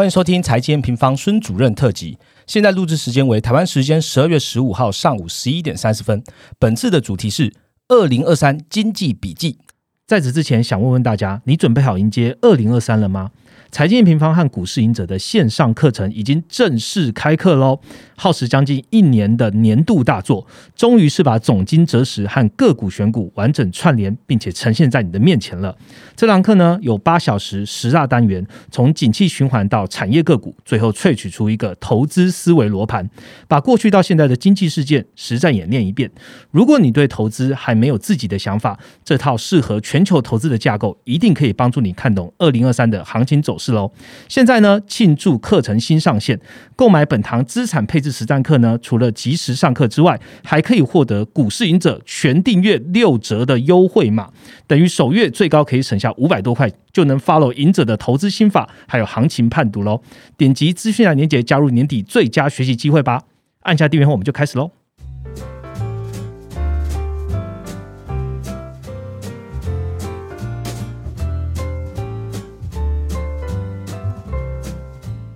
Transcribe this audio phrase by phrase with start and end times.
[0.00, 2.16] 欢迎收听财经平方孙主任特辑。
[2.46, 6.24] 现在录制时间为台湾时间十二月十五号上午十一点三十分。
[6.58, 7.52] 本次的主题是
[7.88, 9.58] 二零二三经济笔记。
[10.06, 13.30] 在此之前，想问问大家，你准备好迎接二零二三了吗？
[13.70, 17.78] 财经平方和股市赢者的线上课程已经正式开课喽！
[18.16, 20.44] 耗时将近一年的年度大作，
[20.74, 25.74] 终于是把总金择时和个股选股完整串联，并且呈现在你的面前了。
[26.16, 33.08] 这堂课呢，有八小时十大单元，从景气循环到产业个股，最后萃取出一个投资思维罗盘，
[33.46, 36.10] 把过去到现在的经济事件实战演练一遍。
[36.50, 43.56] 如果你对投资还没有自己的想法，这套适合全球投资的架构，一定可以帮助你看懂二零二三的行情走。
[43.60, 43.92] 是喽，
[44.26, 46.40] 现在呢，庆祝课程新上线，
[46.74, 54.30] 购买本堂资产配置实战课呢，除了及时上课之外，还可以获得股市赢者全订阅六折的优惠码，
[54.66, 60.00] 等于首月最高可以省下五百多块，就能 follow 赢者的投资心法，还有行情判读喽。
[60.38, 63.22] 点击资讯栏链接加入年底最佳学习机会吧，
[63.60, 64.79] 按下订阅后我们就开始喽。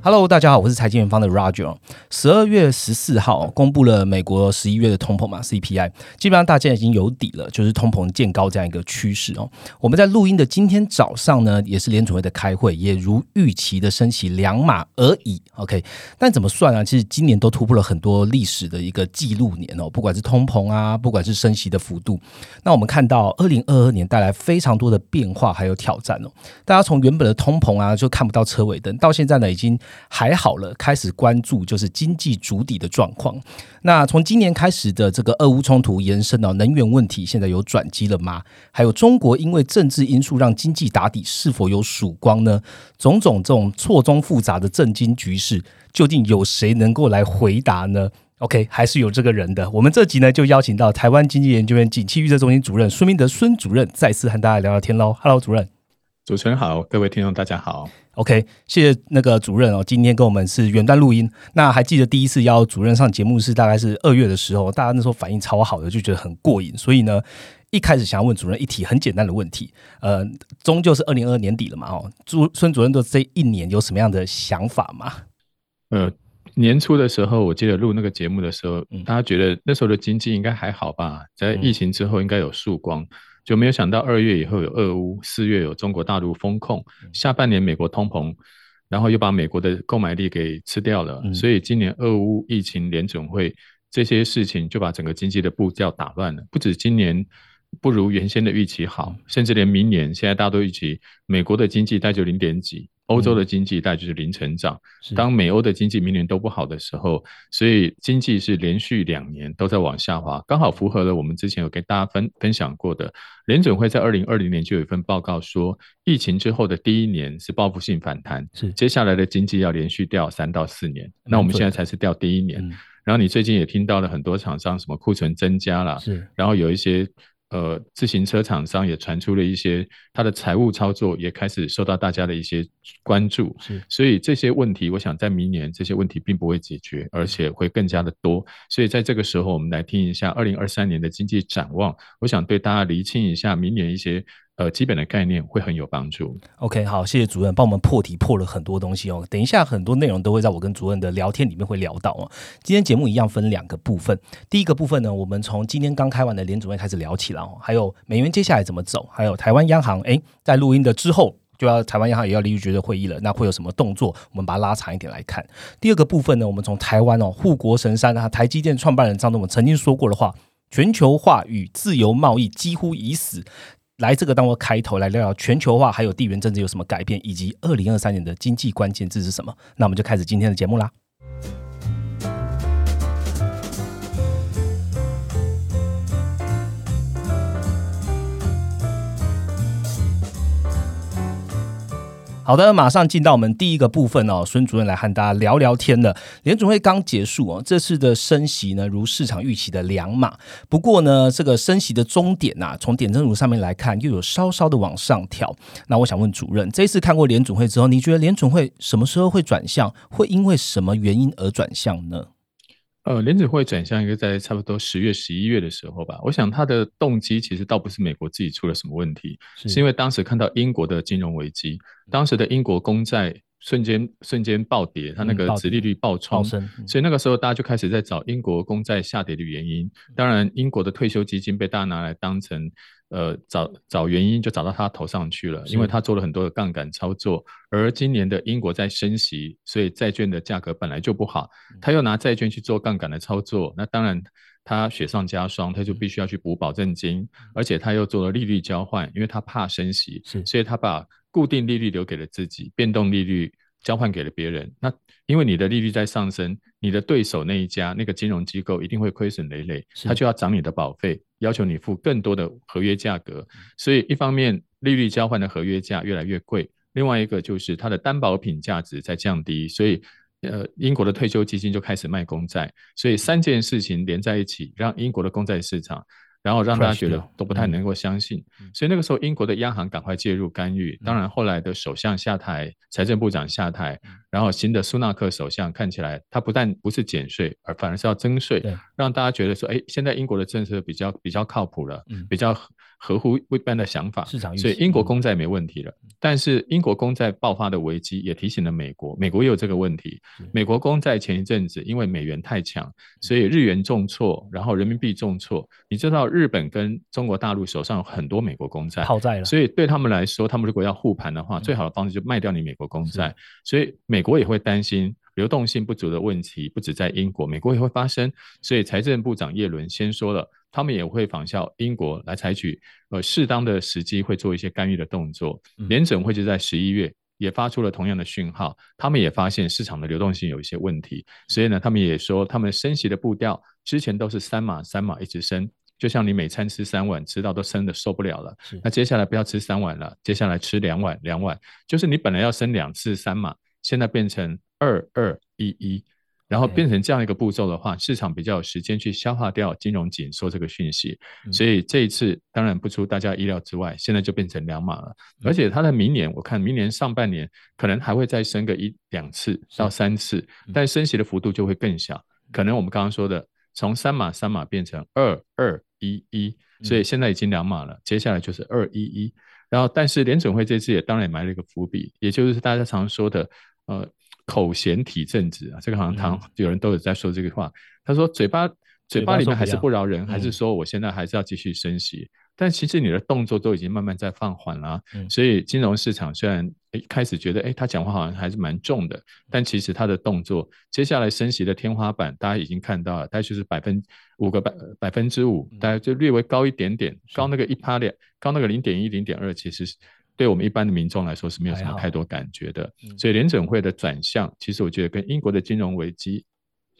[0.04, 1.74] Hello，大家好，我是财经元方的 Roger。
[2.10, 9.50] 十二月十四号公布了美国十一月的通膨嘛 CPI，基本上大家已经有底了，就是通膨见高这样一个趋势哦。
[9.80, 15.40] 我们在录音的今天早上呢，也是联储会的开会，也如预期的升起两码而已。
[15.54, 15.82] OK，
[16.18, 16.84] 但怎么算呢？
[16.84, 22.20] 其实今年都突破了很多历史的一个记录年哦，不管是通膨啊，不管是升息的幅度。
[22.62, 26.30] 那我们看到二零二二年带来非常多的变化还有挑战哦。
[26.66, 29.78] 大家从原本的通膨啊就看不到车尾灯，到现在呢已经。
[30.08, 33.38] 还好了，开始关注就是经济主底的状况。
[33.82, 38.42] 那从今年开始的这个俄乌冲突延伸到能源问题，现在有转机了吗？
[38.70, 42.60] 还有中国因为政治因素让经济打底，是否有曙光呢？
[42.98, 49.68] 种种这种错综复杂的政经局势，究竟有谁能够来回答呢？OK，还是有这个人的。
[49.70, 55.14] 我们这集呢，就邀请到台湾经济研究院景气预测中心主任孙明德孙主任，再次和大家聊聊天喽。
[55.20, 55.73] Hello，主任。
[56.24, 57.86] 主持人好，各位听众大家好。
[58.12, 61.30] OK，谢谢那个主任哦，今天跟我们是远端录音。
[61.52, 66.74] 那还记得第一次邀主任上节目是大概是二月的时候，大家那时候反应超好的，就觉得很过瘾。
[66.78, 67.20] 所以呢，
[67.72, 69.70] 一开始想要问主任一题很简单的问题，
[70.00, 70.24] 呃，
[70.62, 75.12] 终究是二零二二年底了嘛，哦，朱孙主任对这一年有什么样的想法吗？
[75.90, 76.10] 呃，
[76.54, 83.06] 年初的时候，我记得录那个节目的时候，大家觉得那时候的经济应该还好吧，在疫情之后应该有曙光。
[83.44, 88.34] 就没有想到二月以后有俄乌，四月有中国大陆风控，下半年美国通膨，
[88.88, 93.54] 然后又把美国的购买力给吃掉了，所以今年俄乌疫情联准会
[93.90, 96.42] 这些事情就把整个经济的步调打乱了。
[96.50, 97.24] 不止今年
[97.80, 102.88] 不如原先的预期好，甚至连明年现在大家都预期美国的经济大概就零点几。
[103.08, 104.80] 欧洲的经济大概就是零成长，
[105.14, 113.12] 当美欧的经济明年都不好的时候，所以经济是连续两年都在往下滑，刚好符合了我们之前有跟大家分分享过的，
[113.44, 122.66] 联准会在二零二零年就有一份报告说，疫情之后的第一年是报复性反弹，是接下来的经济要连续掉三到四年，那我们现在才是掉第一年，
[123.04, 127.06] 然后你最近也听到了很多厂商什么库存增加了，是，然后有一些。
[127.54, 132.66] 呃，自行车厂商也传出了一些，他的财务操作也开始受到大家的一些
[133.04, 133.54] 关注。
[133.60, 138.44] 是，所以这些问题，我想在明年这些问题并不会解决，而且会更加的多。
[138.68, 144.24] 所以在这个时候，我们来听一下二零二三年的经济展望，我想对大家厘清一下明年一些。
[144.56, 146.38] 呃，基本的概念会很有帮助。
[146.58, 149.26] OK，好，谢谢主任帮我们破题破了很多东西哦。
[149.28, 152.30] 等一下，很多内容都会在我跟主任的聊天里面会聊到哦。
[152.62, 154.16] 今天节目一样分两个部分，
[154.48, 164.14] 第一个部分呢，我们从今天刚开完的联主任开始聊起了哦，还有美元接下来怎么走，还有台湾央行哎，在录音的之后就要台湾央行也要利率决策会议了，那会有什么动作？
[164.30, 165.44] 我们把它拉长一点来看。
[165.80, 170.32] 第二个部分呢，我们从台湾哦，护国神山啊，台积电创办人张忠谋曾经说过的话：
[170.70, 173.44] 全球化与自由贸易几乎已死。
[173.98, 179.56] 来这个当我开头来聊聊全球化还有地缘政治有什么改变，以及二零二三年的经济关键字是什么？
[179.76, 180.90] 那我们就开始今天的节目啦。
[192.46, 196.14] 好的，马上进到我们第一个部分哦，孙主任来和大家聊聊天了。
[196.42, 200.36] 联总会刚结束哦，这次的升息呢，如市场预期的两码。
[200.68, 205.56] 不过呢，这个升息的终点呐，从点阵图上面来看，又有稍稍的往上跳。
[205.86, 209.94] 那我想问主任，这次看过联总会之后，你觉得联总会什么时候会转向？
[210.10, 212.26] 会因为什么原因而转向呢？
[213.04, 216.18] 呃，联储会转向一个在差不多十月、十一月的时候吧。
[216.22, 221.78] 我想它的动机其实倒不是美国自己出了什么问题，是因为当时看到英国的金融危机，
[222.10, 223.34] 当时的英国公债
[223.64, 229.90] 瞬间瞬间暴跌，它那个殖利率暴冲，所以那个时候大家就开始在找英国公债下跌的原因。
[230.14, 232.70] 当然，英国的退休基金被大家拿来当成
[233.08, 237.42] 呃找找原因，就找到他头上去了，因为他做了很多的杠杆操作。
[237.70, 241.48] 而今年的英国在升息，所以债券的价格本来就不好，
[241.80, 244.22] 他又拿债券去做杠杆的操作，那当然
[244.62, 251.02] 他雪上加霜，他就必须要去补保证金，而且他又做了利率交换，因为他怕升息，所以他把。
[251.34, 253.52] 固定利率留给了自己，变动利率
[253.82, 254.72] 交换给了别人。
[254.80, 254.92] 那
[255.26, 263.44] 因为你的利率在上升，你的对手那一家那个金融机构一定会亏损累累，他就要涨你的保费，要求你付更多的合约价格。
[263.76, 269.66] 所以一方面利率交换的合约价越来越贵，另外一个就是它的担保品价值在降低。
[269.66, 270.00] 所以
[270.42, 272.72] 呃，英国的退休基金就开始卖公债。
[272.94, 276.06] 所以三件事情连在一起，让英国的公债市场。
[276.44, 278.44] 然后让大家觉得都不太能够相信，
[278.74, 280.94] 所以那个时候英国的央行赶快介入干预。
[281.02, 283.98] 当然后来的首相下台，财政部长下台，
[284.34, 288.60] 然后新的苏纳克首相看起来他不但不是减税，而反而是要增税，
[288.96, 292.52] 让大家觉得说，哎，现在英国的政策比较比较靠谱了，比较。
[292.96, 295.92] 合乎一般的想法，市场所以英国公债没问题了。
[296.18, 300.18] 但是英国公债爆发的危机也提醒了美国，美国也有这个问题。
[300.52, 302.90] 美国公债前一阵子因为美元太强，
[303.20, 305.68] 所以日元重挫，然后人民币重挫。
[305.90, 309.44] 你知道日本跟中国大陆手上有很多美国公债，套债了。
[309.44, 313.34] 所以对他们来说，他们如果要护盘的话，最好的方式就卖掉你美国公债。
[313.64, 318.32] 所以美国也会担心流动性不足的问题，不止在英国，美国也会发生。
[318.62, 320.50] 所以财政部长耶伦先说了。
[320.76, 325.56] 他们也会仿效英国来采取呃适当的时机会做一些干预的动作。
[325.88, 338.52] 联准会就在十一月也发出了同样的讯号，他们也发现市场的流动性有一些问题，所以呢，他们也说他们升息的步调之前都是三码三码一直升，就像你每餐吃三碗，吃到都升的受不了了。
[338.82, 341.56] 那接下来不要吃三碗了，接下来吃两碗两碗，
[341.86, 343.54] 就是你本来要升两次三码，
[343.84, 346.04] 现在变成二二一一。
[346.46, 351.18] 然后变成这样一个步骤的话，市场比较有时间去消化掉金融紧缩这个讯息，
[351.50, 355.12] 所以这一次当然不出大家意料之外，现在就变成两码了。
[355.42, 362.22] 而且它的明年，我看明年上半年可能还会再升个一两次到三次，但升息的幅度就会更小，
[362.52, 369.34] 可能我们刚刚说的从三码三码变成二二一一，所以现在已经两码了，接下来就是二一一。
[369.70, 373.48] 然后，但是联准会这次也当然埋了一个伏笔，也就是大家常说的
[373.86, 374.08] 呃。
[374.46, 377.72] 口嫌体正直啊，这个好像常有人都有在说这个话。
[378.04, 378.68] 他说嘴巴
[379.08, 382.28] 嘴巴里面还是不饶人，还是说我现在还是要继续升息？
[382.54, 385.00] 但其实你的动作都已经慢慢在放缓了。
[385.30, 389.18] 所以金融市场虽然一开始觉得，哎，他讲话好像还是蛮重的，
[389.50, 394.02] 但其实他的动作，接下来升息的天花板大家已经看到了，大概就是百分
[394.36, 399.96] 五个百百分之五，大概就略微高一点点，高那个一趴两，高那个零点一零点二，其实是。
[400.36, 406.44] 对我们一般的民众来说是没有什么太多感觉的，所以联准会的转向，其实我觉得跟英国的金融危机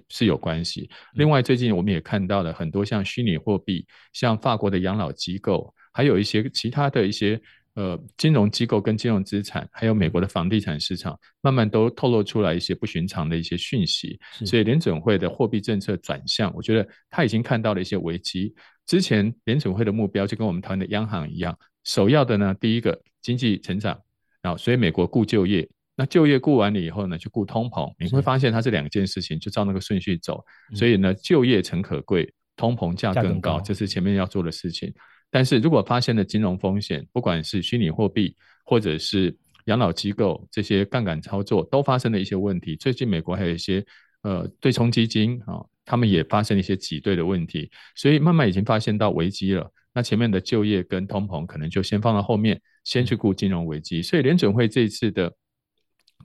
[0.08, 0.88] 是有关系。
[1.14, 7.40] 另外，最近我们也看到了很多像虚拟货币、像法国的养老机构，还有一些其他的一些
[7.74, 14.18] 呃金融机构跟金融资产，还有美国的房地产市场，慢慢都透露出来一些不寻常的一些讯息。
[14.44, 18.54] 所以联准会的货币政策转向，我觉得他已经看到了一些危机。
[18.86, 21.58] 之前联准会的目标就跟我们台湾的央行一样。
[21.84, 23.98] 首要的呢，第一个经济成长，
[24.42, 25.66] 然后所以美国顾就业，
[25.96, 27.90] 那就业顾完了以后呢，就顾通膨。
[27.98, 30.44] 你会发现它这两件事情就照那个顺序走。
[30.74, 34.92] 所以呢，就业诚可贵，通膨价更高，这是前面要做的事情。
[35.30, 42.76] 但是如果发现了金融风险，不管是虚拟货币或者是养老机构这些杠杆操作都发生了一些问题。
[42.76, 43.84] 最近美国还有一些
[44.22, 49.70] 呃对冲基金啊，他们也发生了一些挤兑的问题，所以慢慢已经发现到危机了。
[49.92, 54.02] 那前面的就业跟通膨可能就先放到后面，先去顾金融危机。
[54.02, 55.32] 所以联准会这一次的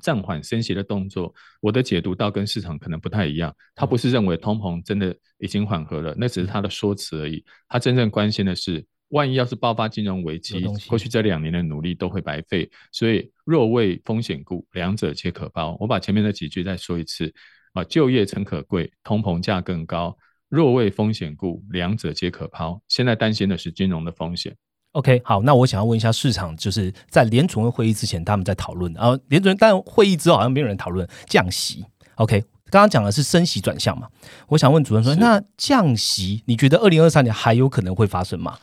[0.01, 3.55] 暂缓升息的动作，我的解读到跟市场可能不太一样。
[3.75, 7.43] 他不是认为通膨真的已经缓和了，那只是他的说辞而已。
[7.67, 12.67] 他真正关心的是，万一要是爆发金融危机，过去这两年的努力都会白费。
[12.91, 15.77] 所以若为风险故，两者皆可包。
[15.79, 17.31] 我把前面的几句再说一次
[17.73, 20.17] 啊，就业诚可贵，通膨价更高。
[20.47, 22.81] 若为风险故，两者皆可抛。
[22.87, 24.55] 现在担心的是金融的风险。
[24.93, 31.85] OK，好，那我想要问一下市场，就是在联储会会议之前，他们在讨论，然后联储但会议之后好像没有人讨论降息。
[32.15, 34.07] OK，刚刚讲的是升息转向嘛？
[34.47, 38.57] 我想问主任说，那降息，你觉得二零二三年还有可能会发生吗？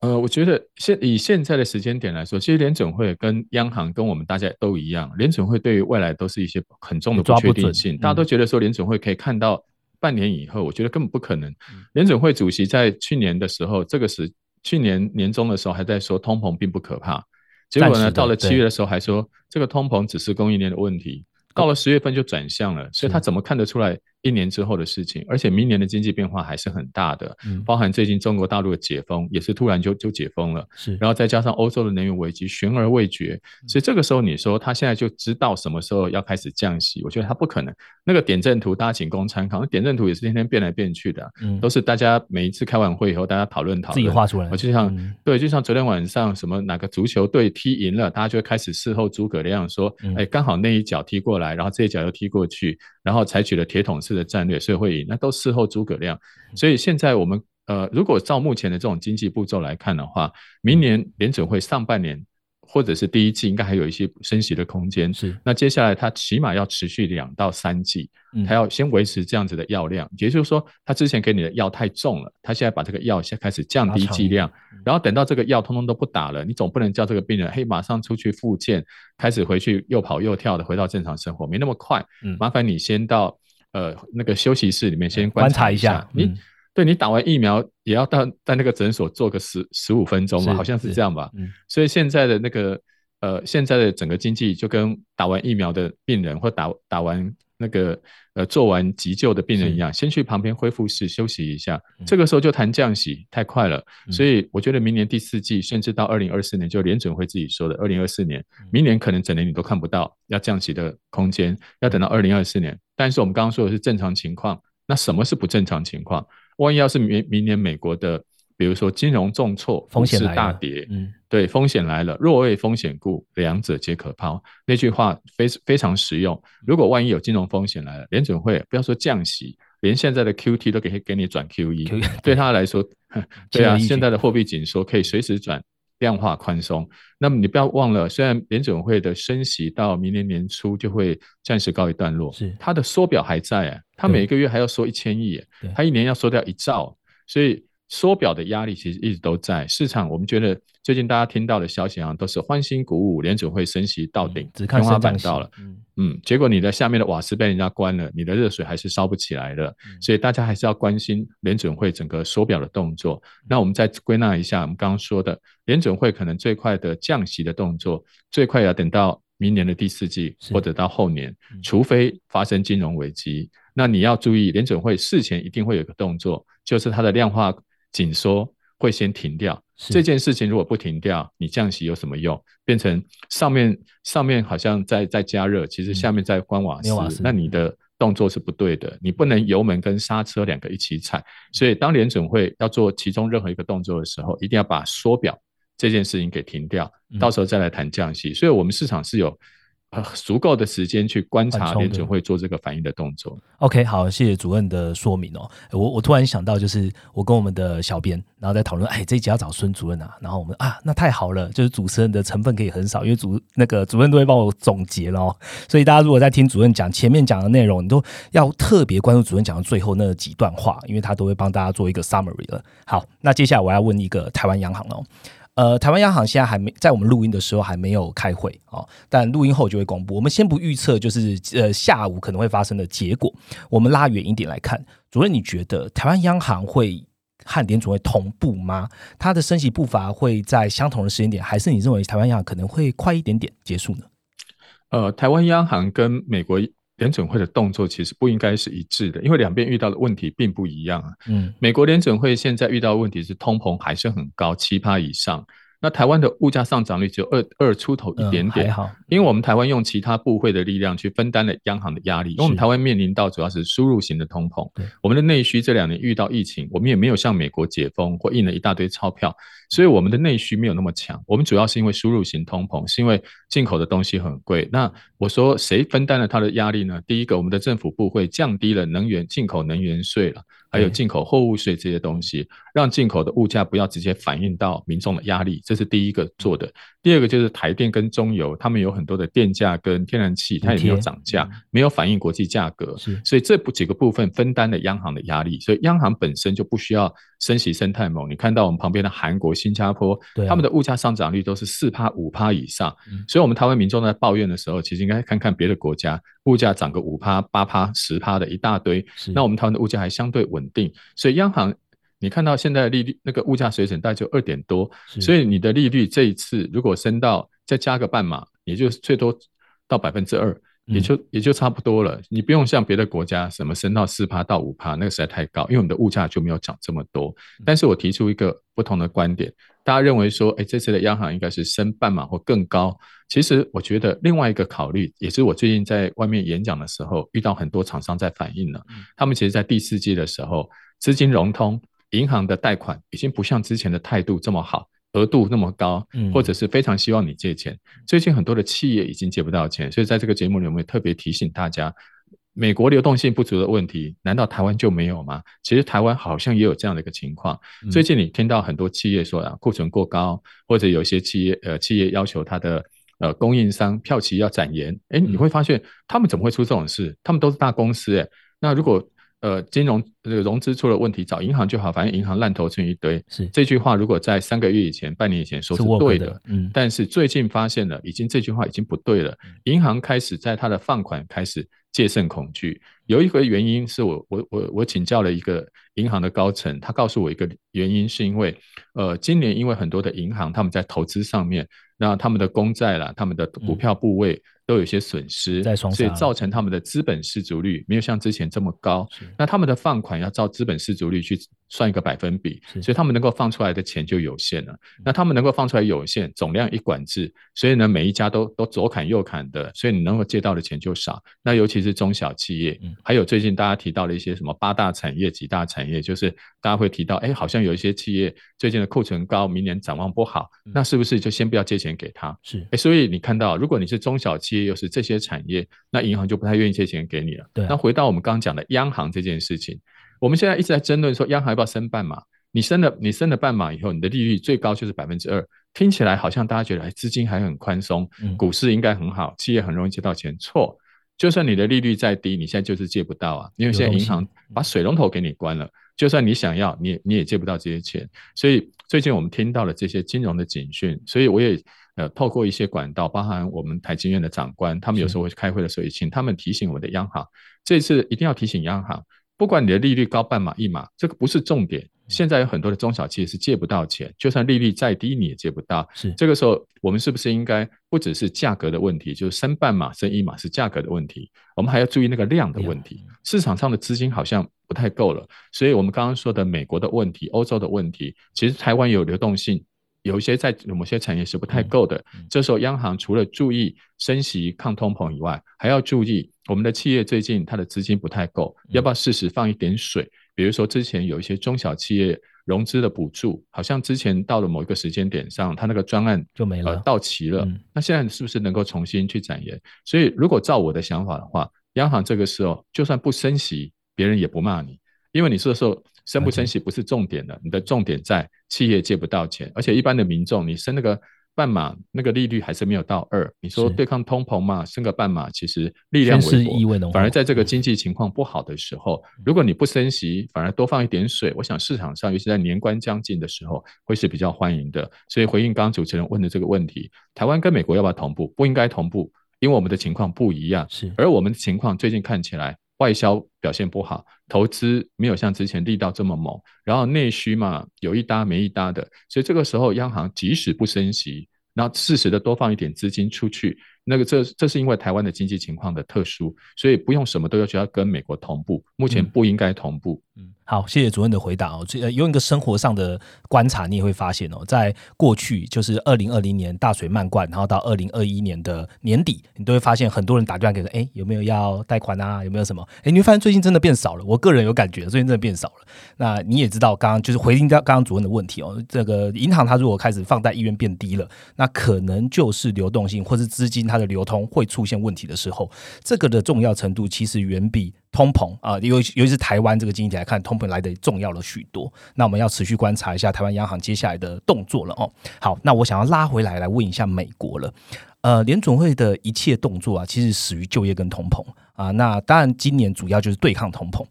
[0.00, 7.98] 呃，我觉得现以现在的时间点来说，其实联准会跟央行跟我们大家都一样，联准会对于未来都是一些很重的不确定性。
[7.98, 9.64] 大家都觉得说联准会可以看到。
[10.00, 11.52] 半年以后，我觉得根本不可能。
[11.94, 14.30] 联准会主席在去年的时候，这个时
[14.62, 17.20] 去年年中的时候还在说通膨并不可怕，
[17.68, 23.98] 结果呢，到了七月的时候还说这个通膨只是供应链的问题，到了十月份就转向了，所以他怎么看得出来？
[24.22, 37.72] 一年之后的事情，而且明年的经济变化还是很大的，嗯，包含最近中国大陆的解封也是突然就就解封了，是，然后再加上欧洲的能源危机悬而未决，所以这个时候你说他现在就知道什么时候要开始降息，我觉得他不可能。
[38.04, 44.48] 那个点阵图大家仅供参考，那点阵图也是天天变来变去的，嗯，都是大家每一次开完会以后大家讨论讨论，自己画出来。
[44.50, 52.76] 我就像对，就像昨天晚上什么哪个足球队踢赢了，大家就会开始事后诸葛亮说，哎，刚好那一脚踢过来，然后这一脚又踢过去。
[53.08, 55.06] 然后采取了铁桶式的战略，所以会赢。
[55.08, 56.20] 那都事后诸葛亮。
[56.54, 62.22] 所以现在我们呃，如果照目前的这种经济步骤来看的话，明年联准会上半年
[62.70, 65.12] 或者是第一季应该还有一些升息的空间。
[65.12, 65.34] 是。
[65.42, 68.10] 那接下来它起码要持续两到三季，
[68.46, 70.06] 它要先维持这样子的药量。
[70.18, 74.52] 也就是说，它之前给你的药太重了，它现在把这个药先开始降低剂量。
[74.84, 78.84] 然后等到这个药通通都不打了，你总不能叫这个病人嘿马上出去复健，
[79.16, 82.04] 开始回去又跑又跳的回到正常生活，没那么快。
[82.22, 83.36] 嗯，麻烦你先到
[83.72, 86.06] 呃那个休息室里面先观察一下。
[86.12, 86.32] 你
[86.78, 91.28] 对你打完疫苗也要到在那个诊所做个十十五分钟嘛，好像是这样吧。
[91.34, 92.80] 嗯，所以现在的那个
[93.18, 97.34] 呃现在的整个经济就跟打完疫苗的病人或打打完。
[97.60, 98.00] 那个
[98.34, 101.76] 呃，做完急救的病人一样，先去旁边恢复室休息一下。
[102.06, 103.84] 这个时候就谈降息，太快了。
[104.12, 112.78] 所以我觉得明年第四季，甚至到二零二四年，就联准会自己说的，二零二四年，明年可能整年你都看不到要降息的空间，要等到二零二四年。
[112.94, 114.56] 但是我们刚刚说的是正常情况，
[114.86, 116.24] 那什么是不正常情况？
[116.58, 118.22] 万一要是明明年美国的。
[118.58, 124.42] 比如说金融重挫，风险大跌，嗯，对，风险来了，若为风险故，两者皆可抛。
[124.66, 126.42] 那句话非非常实用。
[126.66, 131.88] 如果万一有金融风险来了，联准会不要说降息，连现在的 Q T 都可以给你转 Q E，
[132.20, 132.84] 对他来说，
[133.52, 135.62] 对啊， 现在的货币紧缩可以随时转
[135.98, 136.88] 量化宽松。
[137.18, 145.40] 那么你不要忘了，虽然联准会的升息到明年年初就会暂时告一段落，是它的缩表还在啊，它每个月还要缩一千亿，
[145.74, 147.64] 它一年要缩掉一兆，所以。
[147.88, 163.20] 缩表的压力其实一直都在市场，我们觉得最近大家听到的消息啊，都是欢欣鼓舞，联准会升息到顶，天花板到了，嗯嗯，结果你的下面的瓦斯被人家关了，你的热水还是烧不起来的，所以大家还是要关心联准会整个缩表的动作。
[163.48, 173.48] 那我们再归纳一下，我们刚刚说的联准会可能最快的降息的动作，最快要等到明年的第四季或者到后年，除非发生金融危机。
[173.72, 177.50] 那你要注意，联准会事前一定会有个动作，就是它的量化。
[177.92, 182.40] 紧缩会先停掉这件事情，如果不停掉，你降息有什么用？
[182.64, 188.98] 变成上面上面好像在在加热，其实下面在关瓦斯，那你的动作是不对的。
[189.00, 191.24] 你不能油门跟刹车两个一起踩。
[191.52, 195.38] 所以当联准会要做其中任何一个动作的时候，一定要把缩表
[195.76, 198.34] 这件事情给停掉，到时候再来谈降息。
[198.34, 199.38] 所以我们市场是有。
[199.90, 203.38] 呃，足够的时间去观察联准会做这个反应的动作。
[203.56, 205.50] OK，好，谢谢主任的说明哦。
[205.72, 210.14] 我我突然想到，就是我跟我们的小编，然后在讨论，哎，这一集要找孙主任啊。
[210.20, 215.34] 然后我们啊，那太好了，就是主持人的成分可以很少，因为主那个主任都会帮我总结了哦。
[215.66, 222.62] 所以大家如果在听主任讲前面讲的内容，你都要特别关注主任讲的最后那几段话，因为他都会帮大家做一个 summary 了。
[222.84, 225.02] 好，那接下来我要问一个台湾央行哦。
[225.58, 230.14] 呃，台湾央行现在还没在我们录音的时候还没有开会哦，但录音后就会公布。
[230.14, 233.34] 我们先不预测，就是呃下午可能会发生的结果。
[233.68, 237.04] 我们拉远一点来看，主任，你觉得台湾央行会
[237.44, 238.88] 和联储会同步吗？
[239.18, 244.04] 它的升息步伐会在相同的时间点，还是你认为台湾央行可能会快一点点结束呢？
[244.90, 246.60] 呃，台湾央行跟美国。
[246.98, 251.10] 联准会的动作其实不应该是一致的，因为两边遇到的问题并不一样啊。
[251.28, 255.44] 嗯，美国联准会现在遇到的问题是通膨还是很高，七趴以上。
[255.80, 258.74] 那台湾的物价上涨率只有二二出头一点点，
[259.06, 264.68] 因为我们台湾用其他部会的力量去分担了央行的压力，因为我们台湾面临到主要是输入型的通膨，
[265.00, 269.32] 我们的内需这两年遇到疫情，我们也没有像美国解封或印了一大堆钞票，
[269.68, 271.22] 所以我们的内需没有那么强。
[271.26, 274.68] 我们主要是因为输入型通膨，是因为进口的东西很贵。
[274.72, 277.00] 那我说谁分担了它的压力呢？
[277.06, 280.42] 第一个，我们的政府部会降低了能源进口能源税了。
[280.70, 286.70] 还有进口货物税这些东西，让进口的物价不要直接反映到民众的压力，这是第一个做的。
[287.02, 298.28] 第二个就是台电跟中油，他们有很多的电价跟天然气，它也没有涨价，没有反映国际价格，所以这不几个部分分担了央行的压力，所以央行本身就不需要升息生态猛。
[298.28, 302.94] 你看到我们旁边的韩国、新加坡，他们的物价上涨率都是四趴五趴以上，
[303.28, 306.20] 所以我们台湾民众在抱怨的时候，其实应该看看别的国家。
[306.44, 311.74] 物价涨个五趴、八趴、十趴的一大堆，那我们台湾的物价还相对稳定，所以央行
[312.18, 319.36] 你看到现在的利率那个物价水准大概就二点多，所以你的利率这一次如果升到再加个半码，也就最多
[319.86, 320.58] 到百分之二。
[320.90, 327.30] 也就也就差不多了，你不用像别的国家什么升到四趴到五趴，那个实在太高，因为我们的物价就没有涨这么多。
[327.62, 329.52] 但是我提出一个不同的观点，
[329.84, 332.98] 大家认为说，哎，这次的央行应该是升半码或更高。
[333.28, 338.82] 其实我觉得另外一个考虑，也是我最近在外面演讲的时候遇到很多厂商在反映了，
[339.14, 340.66] 他们其实在第四季的时候
[341.00, 341.78] 资金融通，
[342.10, 344.88] 银行的贷款已经不像之前的态度这么好。
[345.14, 347.76] 额度那么高，或者是非常希望你借钱。
[348.06, 351.92] 最近很多的企业已经借不到钱，所以在这个节目里，我们特别提醒大家，
[352.52, 355.42] 美国流动性不足的问题，难道台湾就没有吗？
[355.62, 357.58] 其实台湾好像也有这样的一个情况。
[357.90, 362.84] 最近你听到很多企业说啊，库存过高，或者有些企业呃企业要求它的
[363.18, 364.94] 呃供应商票期要展延。
[365.08, 367.16] 哎，你会发现他们怎么会出这种事？
[367.24, 368.28] 他们都是大公司哎。
[368.60, 369.02] 那如果
[369.40, 373.22] 呃，金融这个融资出了问题，找银行就好，反正银行烂头存一堆。
[373.28, 379.36] 是这句话，如果在三个月以前、半年以前说是对的，嗯，但是最近发现了，已经这句话已经不对了。
[379.64, 385.64] 银行开始在它的放款开始戒慎恐惧，有一个原因是我我我我请教了一个
[385.94, 388.56] 银行的高层，他告诉我一个原因是因为，
[388.94, 391.64] 呃，今年因为很多的银行他们在投资上面，
[391.96, 394.42] 那他们的公债啦，他们的股票部位。
[394.68, 399.08] 都有一些损失，所以造成他们的资本失足率没有像之前这么高。
[399.38, 401.38] 那他们的放款要照资本失足率去
[401.70, 404.78] 算一个百分比，所以他们能够放出来的钱就有限了。
[405.02, 411.22] 那他们能够放出来有限，总量一管制，所以呢，每一家都都左砍右砍的，所以你能够借到的钱就少。
[411.42, 422.36] 那尤其是中小企业，还有最近大家提到的一些什么八大产业、几大产业，就是大家会提到，哎，好像有一些企业最近的库存高，明年展望不好，那是不是就先不要借钱给他？
[422.42, 427.46] 是，哎，所以你看到，如果你是中小企业，又是这些产业，那银行就不太愿意借钱给你了。
[427.52, 429.78] 对，那回到我们刚刚讲的央行这件事情，
[430.20, 432.20] 我们现在一直在争论说，央行要不要升半码？
[432.50, 440.34] 你升了，你升了半码以后，你的利率最高就是百分之二，听起来好像大家觉得，哎，资金还很宽松，股市应该很好，企业很容易借到钱。
[440.38, 440.76] 错，
[441.18, 448.08] 就算你的利率再低，你现在就是借不到啊，因为现在银行把水龙头给你关了，就算你想要，你你也借不到这些钱。
[448.34, 451.60] 所以最近我们听到了这些金融的警讯，所以我也。
[451.98, 457.26] 呃，透过一些管道，包含我们台经院的长官，他们有时候会开会的时候，也请他们提醒我们的央行，
[457.64, 459.04] 这次一定要提醒央行，
[459.36, 461.84] 不管你的利率高半码一码，这个不是重点。
[462.06, 465.86] 现在有很多的中小企业是借不到钱，就算利率再低，你也借不到。
[465.92, 473.04] 是这个时候，我们是不是应该不只是价格的问题，就是升半码、升一码是价格的问题，我们还要注意那个量的问题。
[473.24, 479.64] 市场上的资金好像不太够了，所以我们刚刚说的美国的问题、欧洲的问题，其实台湾有流动性。
[480.02, 490.10] 有一些在某些产业是不太够的，这时候央行除了注意升息抗通膨以外，还要注意我们的企业最近它的资金不太够，要不要适时放一点水？
[490.34, 497.46] 比如说之前有一些中小企业融资的补助，好像之前到了某一个时间点上，它那个专案就没了，到期了。
[497.74, 499.60] 那现在是不是能够重新去展延？
[499.84, 504.78] 所以如果照我的想法的话，央行这个时候就算不升息，别人也不骂你，
[505.18, 505.82] 因为你说的时候。
[506.08, 510.98] 升不升息不是重点的，你的重点在企业借不到钱，而且一般的民众，你升那个
[511.34, 513.30] 半码，那个利率还是没有到二。
[513.42, 516.44] 你说对抗通膨嘛，升个半码，其实力量微
[516.78, 516.90] 薄。
[516.92, 524.90] 反而在这个经济情况不好的时候，如果你不升息，反而多放一点水，我想市场上，尤其在年关将近的时候，会是比较欢迎的。
[525.10, 528.32] 所以回应刚刚主持人问的这个问题，台湾跟美国要不要同步？
[528.34, 530.66] 不应该同步，因为我们的情况不一样。
[530.70, 532.56] 是，而我们的情况最近看起来。
[532.78, 543.58] 外销表现不好，投资没有像之前力道这么猛，然后内需嘛有一搭没一搭的，所以这个时候央行即使不升息，那适时的多放一点资金出去。
[543.88, 550.02] 那个这这是因为台湾的经济情况的特殊，所以不用什么都要求要跟美国同步，目前不应该同步。
[550.16, 551.64] 嗯，好，谢谢主任的回答哦。
[551.66, 562.22] 这用一个生活上的观察，你也会发现哦，在过去就是二零二零年大水漫灌，然后到二零二一年的年底，你都会发现很多人打电话给说，哎，有没有要贷款啊？
[562.22, 562.66] 有没有什么？
[562.82, 564.04] 哎，你会发现最近真的变少了。
[564.04, 565.66] 我个人有感觉，最近真的变少了。
[565.96, 573.77] 那你也知道，刚刚就是回应到刚刚主任的问题哦，这个银行它如果开始放贷意愿变低了，那可能就是流动性或是资金它。
[573.78, 575.50] 的流通会出现问题的时候，
[575.82, 581.72] 这个的重要程度其实远比通膨啊，尤尤其是台湾这个经济体来看，通膨来的重要了许多。
[581.94, 584.90] 那我们要持续观察一下台湾央行接下来的动作了哦。
[585.20, 587.52] 好，那我想要拉回来来问一下美国了。
[588.02, 591.72] 呃，联总会的一切动作啊，其实始于就业跟通膨啊。
[591.72, 593.84] 那当然，今年主要就是对抗通膨。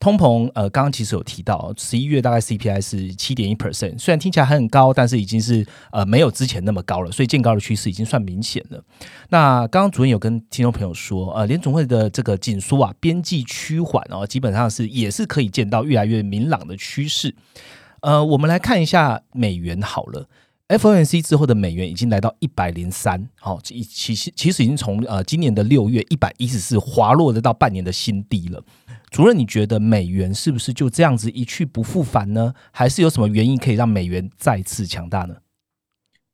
[0.00, 8.82] 通膨，呃，刚刚其实有提到，十一月大概 CPI 是七点一 percent，虽然听起来还很高，但是已经是呃没有之前那么高了，所以见高的趋势已经算明显了。
[9.28, 17.34] 那刚刚主任有跟听众朋友说，呃，联总会的这个紧缩啊，边际趋缓哦，基本上是也是可以见到越来越明朗的趋势。
[18.00, 20.26] 呃，我们来看一下美元好了。
[20.68, 28.62] FOMC 之后的美元已经来到一百零三，好，其其实其实已经从呃今年的六月一百一十四滑落的到半年的新低了。
[29.10, 32.54] 主任，你觉得美元是不是就这样子一去不复返呢？
[32.70, 35.34] 还是有什么原因可以让美元再次强大呢？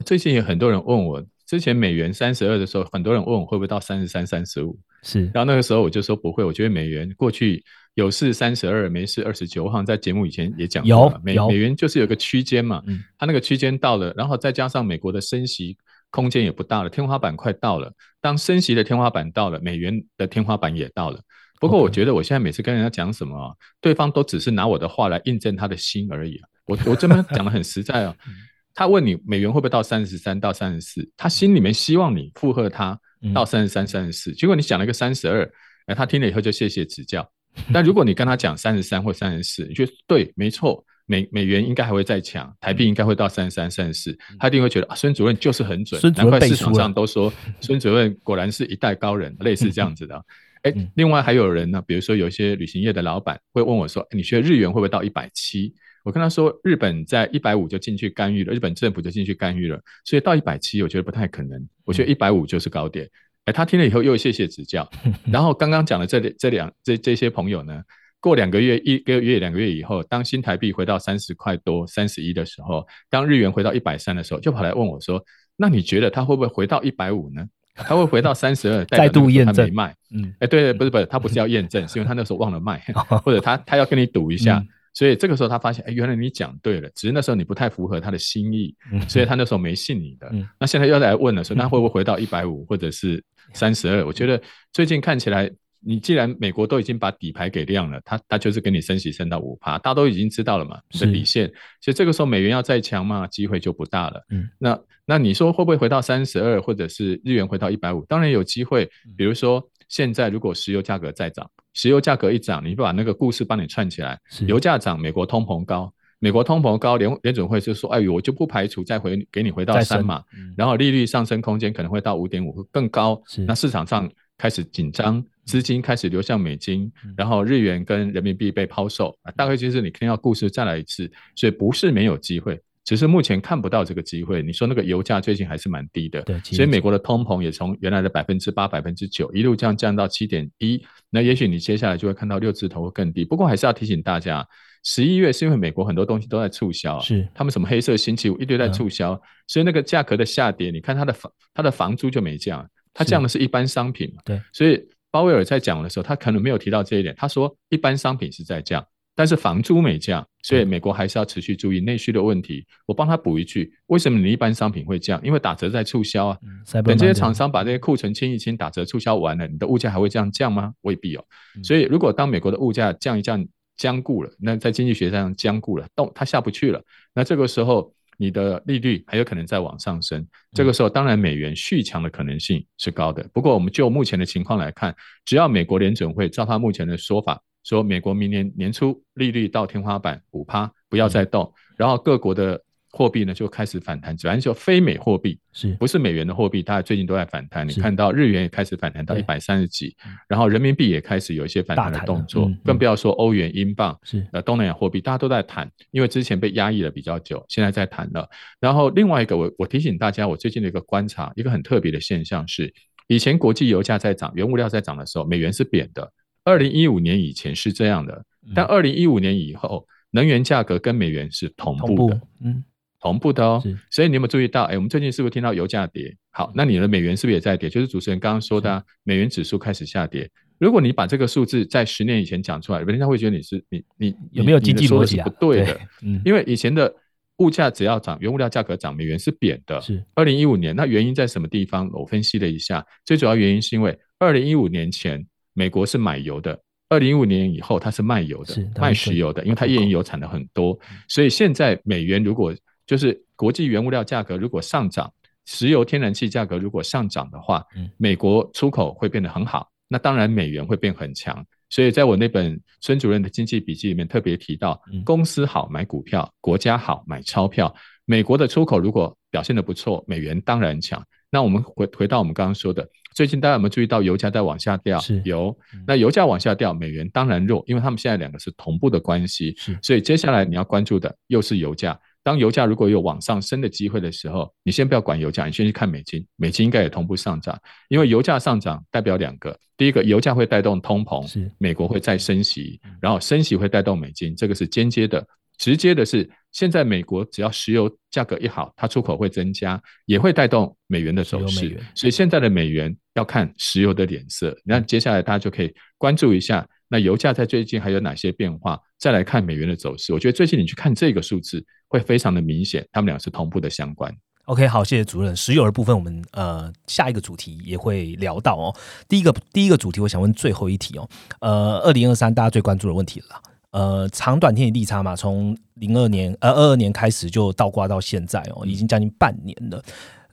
[0.04, 4.78] 最近有很多人问我，之前美元三十二的时候，很多人问我会不会到三十三、三十五。
[5.02, 15.78] 是，然后那个时候我就说不会，我觉得美元过去有事三十二，没事二十九，我好像在节目以前也讲过了，美美元就是有个区间嘛，嗯它那个区间到了，然后再加上美国的升息
[16.10, 21.20] 空间也不大了，天花板快到了，当升息的天花板到了，美元的天花板也到了。
[21.60, 26.48] 不过我觉得我现在每次跟人家讲什么，对方都只是拿我的话来印证他的心而已啊。
[26.66, 28.14] 我我这边讲的很实在啊。
[28.78, 32.98] 他问你美元会不会到三十三到三十四，他心里面希望你附和他
[33.32, 34.32] 到三十三、三十四。
[34.34, 35.50] 结果你讲了一个三十二，
[35.86, 37.26] 哎，他听了以后就谢谢指教。
[37.72, 50.22] 但如果你跟他讲三十三或三十四，你觉得对，没错，美美元应该还会再强，台币应该会到三十三、三十四，他一定会觉得啊孙主任就是很准，难怪市场上都说 孙主任果然是一代高人，类似这样子的。
[50.66, 61.68] 哎，另外还有人呢，比如说有一些旅行业的老板会问我说：“你觉得日元会不会到一百七？”我跟他说：“日本在一百五就进去干预了，日本政府就进去干预了，所以到一百七，我觉得不太可能。
[61.84, 63.08] 我觉得一百五就是高点。”
[63.46, 64.88] 哎，他听了以后又谢谢指教。
[65.30, 67.80] 然后刚刚讲的这这两这这些朋友呢，
[68.18, 75.24] 过两个月、一个月、两个月以后，当新台币回到三十块多、三十一的时候，当日元回到一百三的时候，就跑来问我说
[75.56, 77.46] ：“那你觉得他会不会回到一百五呢？”
[77.76, 79.94] 他会回到三十二，再度验证卖。
[80.10, 82.82] 嗯，哎，对对，不是不是，他不是要验证， 是因为他那时候忘了卖，
[83.22, 88.74] 或者他他要跟你赌一下，所以这个时候他发现，哎，原来你讲对了，只是那时候你不太符合他的心意，
[89.08, 90.32] 所以他那时候没信你的。
[90.58, 94.04] 那现在又来问了，说那会不会回到一百五或者是三十二？
[94.06, 94.40] 我觉得
[94.72, 95.50] 最近看起来。
[95.86, 101.46] 你既然美国都已经把底牌给亮了，它它就是给你升息升到五趴，大家都已经知道了嘛，是底线。
[101.80, 104.20] 所以这个时候美元要再强嘛，机会就不大了。
[104.30, 108.04] 嗯，那那你说会不会回到三十二，或者是日元回到一百五？
[108.06, 108.90] 当然有机会。
[109.16, 114.18] 比如说现在如果石油价格再涨，石油价格一涨，你把那个故事帮你串起来，
[114.48, 120.24] 油价涨，美国通膨高，美国通膨高，联联准会就说，哎，我就不排除再回给你回到三嘛，
[120.56, 123.22] 然后利率上升空间可能会到五点五更高。
[123.46, 125.24] 那市场上开始紧张。
[125.46, 134.42] 资金开始流向美金，然后日元跟人民币被抛售啊，大概就是你听到故事再来一次，所以不是没有机会，只是目前看不到这个机会。
[134.42, 143.24] 你说那个油价最近还是蛮低的，对，所以美国的通膨也从原来的百分之八、百分之九一路降降到七点一，那也许你接下来就会看到六字头会更低。
[143.24, 144.44] 不过还是要提醒大家，
[144.82, 154.84] 十一月是因为美国很多东西都在促销，是他们什么黑色星期五一堆在促销，所以那个价格的下跌，你看它的房它的房租就没降，它降的是一般商品嘛，对，所以。
[155.16, 157.14] 鲍威尔在讲的时候，他可能没有提到这一点。
[157.16, 162.66] 他说，一般商品是在降，但是房租没降，所以美国还是要持续注意内需的问题。
[162.84, 165.18] 我帮他补一句：为什么你一般商品会降？
[165.24, 166.38] 因为打折在促销啊。
[166.84, 170.74] 等这些厂商把这些库存清一清，打折促销完了，你的物价还会这样降吗？
[170.82, 171.24] 未必哦。
[171.64, 173.42] 所以，如果当美国的物价降一降，
[173.78, 176.82] 僵固了，那在经济学上僵固了，动它下不去了，
[177.14, 177.90] 那这个时候。
[178.16, 183.28] 你的利率还有可能再往上升，这个时候当然美元续强的可能性是高的。
[183.32, 192.62] 不过我们就目前的情况来看，只要美国联准会照他目前的说法，说美国明年年初利率到天花板五趴，不要再动，然后各国的。
[192.96, 196.62] 货币呢就开始反弹，主要就非美货币，是不是美元的货币？
[196.62, 197.68] 大家最近都在反弹。
[197.68, 199.94] 你看到日元也开始反弹到一百三十几，
[200.26, 208.26] 然后人民币也开始有一些反弹的动作，更不要说欧元、英镑，是呃东南亚货币，大家都在谈，因为之前被压抑了比较久，现在在谈了。
[208.58, 212.72] 然后另外一个，我我提醒大家，我最近的一个观察，一个很特别的现象是，
[213.08, 216.10] 以前国际油价在涨，原物料在涨的时候，美元是贬的。
[216.44, 222.64] 二零一五年以前是这样的，但二零一五年以后，能源价格跟美元是同步的，嗯。
[223.00, 224.64] 同步的哦，所以你有没有注意到？
[224.64, 226.14] 哎，我们最近是不是听到油价跌？
[226.30, 227.68] 好，那你的美元是不是也在跌？
[227.68, 230.28] 就是主持人刚刚说的，美元指数开始下跌。
[230.58, 235.80] 如果你把这个数字在十年以前讲出来，人家会觉得你是你你有没有经济逻辑不对的？
[236.02, 236.92] 嗯，因为以前的
[237.38, 239.78] 物价只要涨，原物料价格涨，美元是贬的。
[239.82, 241.90] 是二零一五年，那原因在什么地方？
[241.92, 252.54] 我分析了一下，最主要原因是因为二零一五年前美国是买油的，二零一五年以后它是卖油的，卖石油的，因为它页岩油产的很多，所以现在美元如果
[252.86, 255.12] 就是国际原物料价格如果上涨，
[255.44, 257.64] 石油天然气价格如果上涨的话，
[257.96, 261.44] 美国出口会变得很好，那当然美元会变很强。
[261.68, 267.74] 所以在我那本孙主任的经济笔记里面特别提到，公司好买股票，国家好买钞票。
[268.04, 271.04] 美国的出口如果表现的不错，美元当然强。
[271.28, 275.00] 那我们回回到我们刚刚说的，最近大家有没有注意到油价在往下掉？
[275.24, 275.56] 油。
[275.84, 279.52] 那油价往下掉，美元当然弱，因为他们现在两个是同步的关系。
[279.58, 279.76] 是。
[279.82, 281.98] 所以接下来你要关注的又是油价。
[282.26, 287.56] 当油价如果有往上升的机会的时候，你先不要管油价，你先去看美金，美金应该也同步上涨，
[287.88, 295.24] 因为油价上涨代表两个，第一个油价会带动通膨，是美国会再升息，然后升息会带动美金，这个是间接的。
[295.56, 301.80] 直接的是，现在美国只要石油价格一好，它出口会增加，也会带动美元的走势。
[301.94, 304.52] 所以现在的美元要看石油的脸色。
[304.64, 308.78] 那接下来大家就可以关注一下，那油价在最近还有哪些变化？
[308.98, 310.12] 再来看美元的走势。
[310.12, 314.14] 我觉得最近你去看这个数字，会非常的明显，他们俩是同步的相关。
[314.44, 315.34] OK，好，谢谢主任。
[315.34, 318.74] 石油的部分，我们呃下一个主题也会聊到哦。
[319.08, 321.08] 第一个第一个主题，我想问最后一题哦。
[321.40, 323.42] 呃，二零二三大家最关注的问题了。
[323.72, 329.82] 呃，长短天的利差嘛，从零二年呃二二年开始就倒挂到现在哦，已经将近半年了。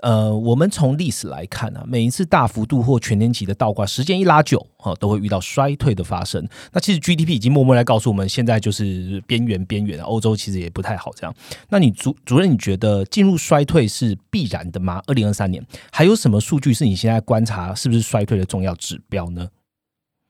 [0.03, 6.45] 呃，我们从历史来看啊，每一次大幅度或全年期的倒挂，时间一拉久哈，都会遇到衰退的发生。
[6.73, 11.33] 那其实 GDP 已经默默来告诉我们，现在就是边缘边缘，欧洲其实也不太好这样。
[11.69, 15.01] 那你主主任，你觉得进入衰退是必然的吗？
[15.07, 19.47] 二零二三年还有什么数据是你现在观察是不是衰退的重要指标呢？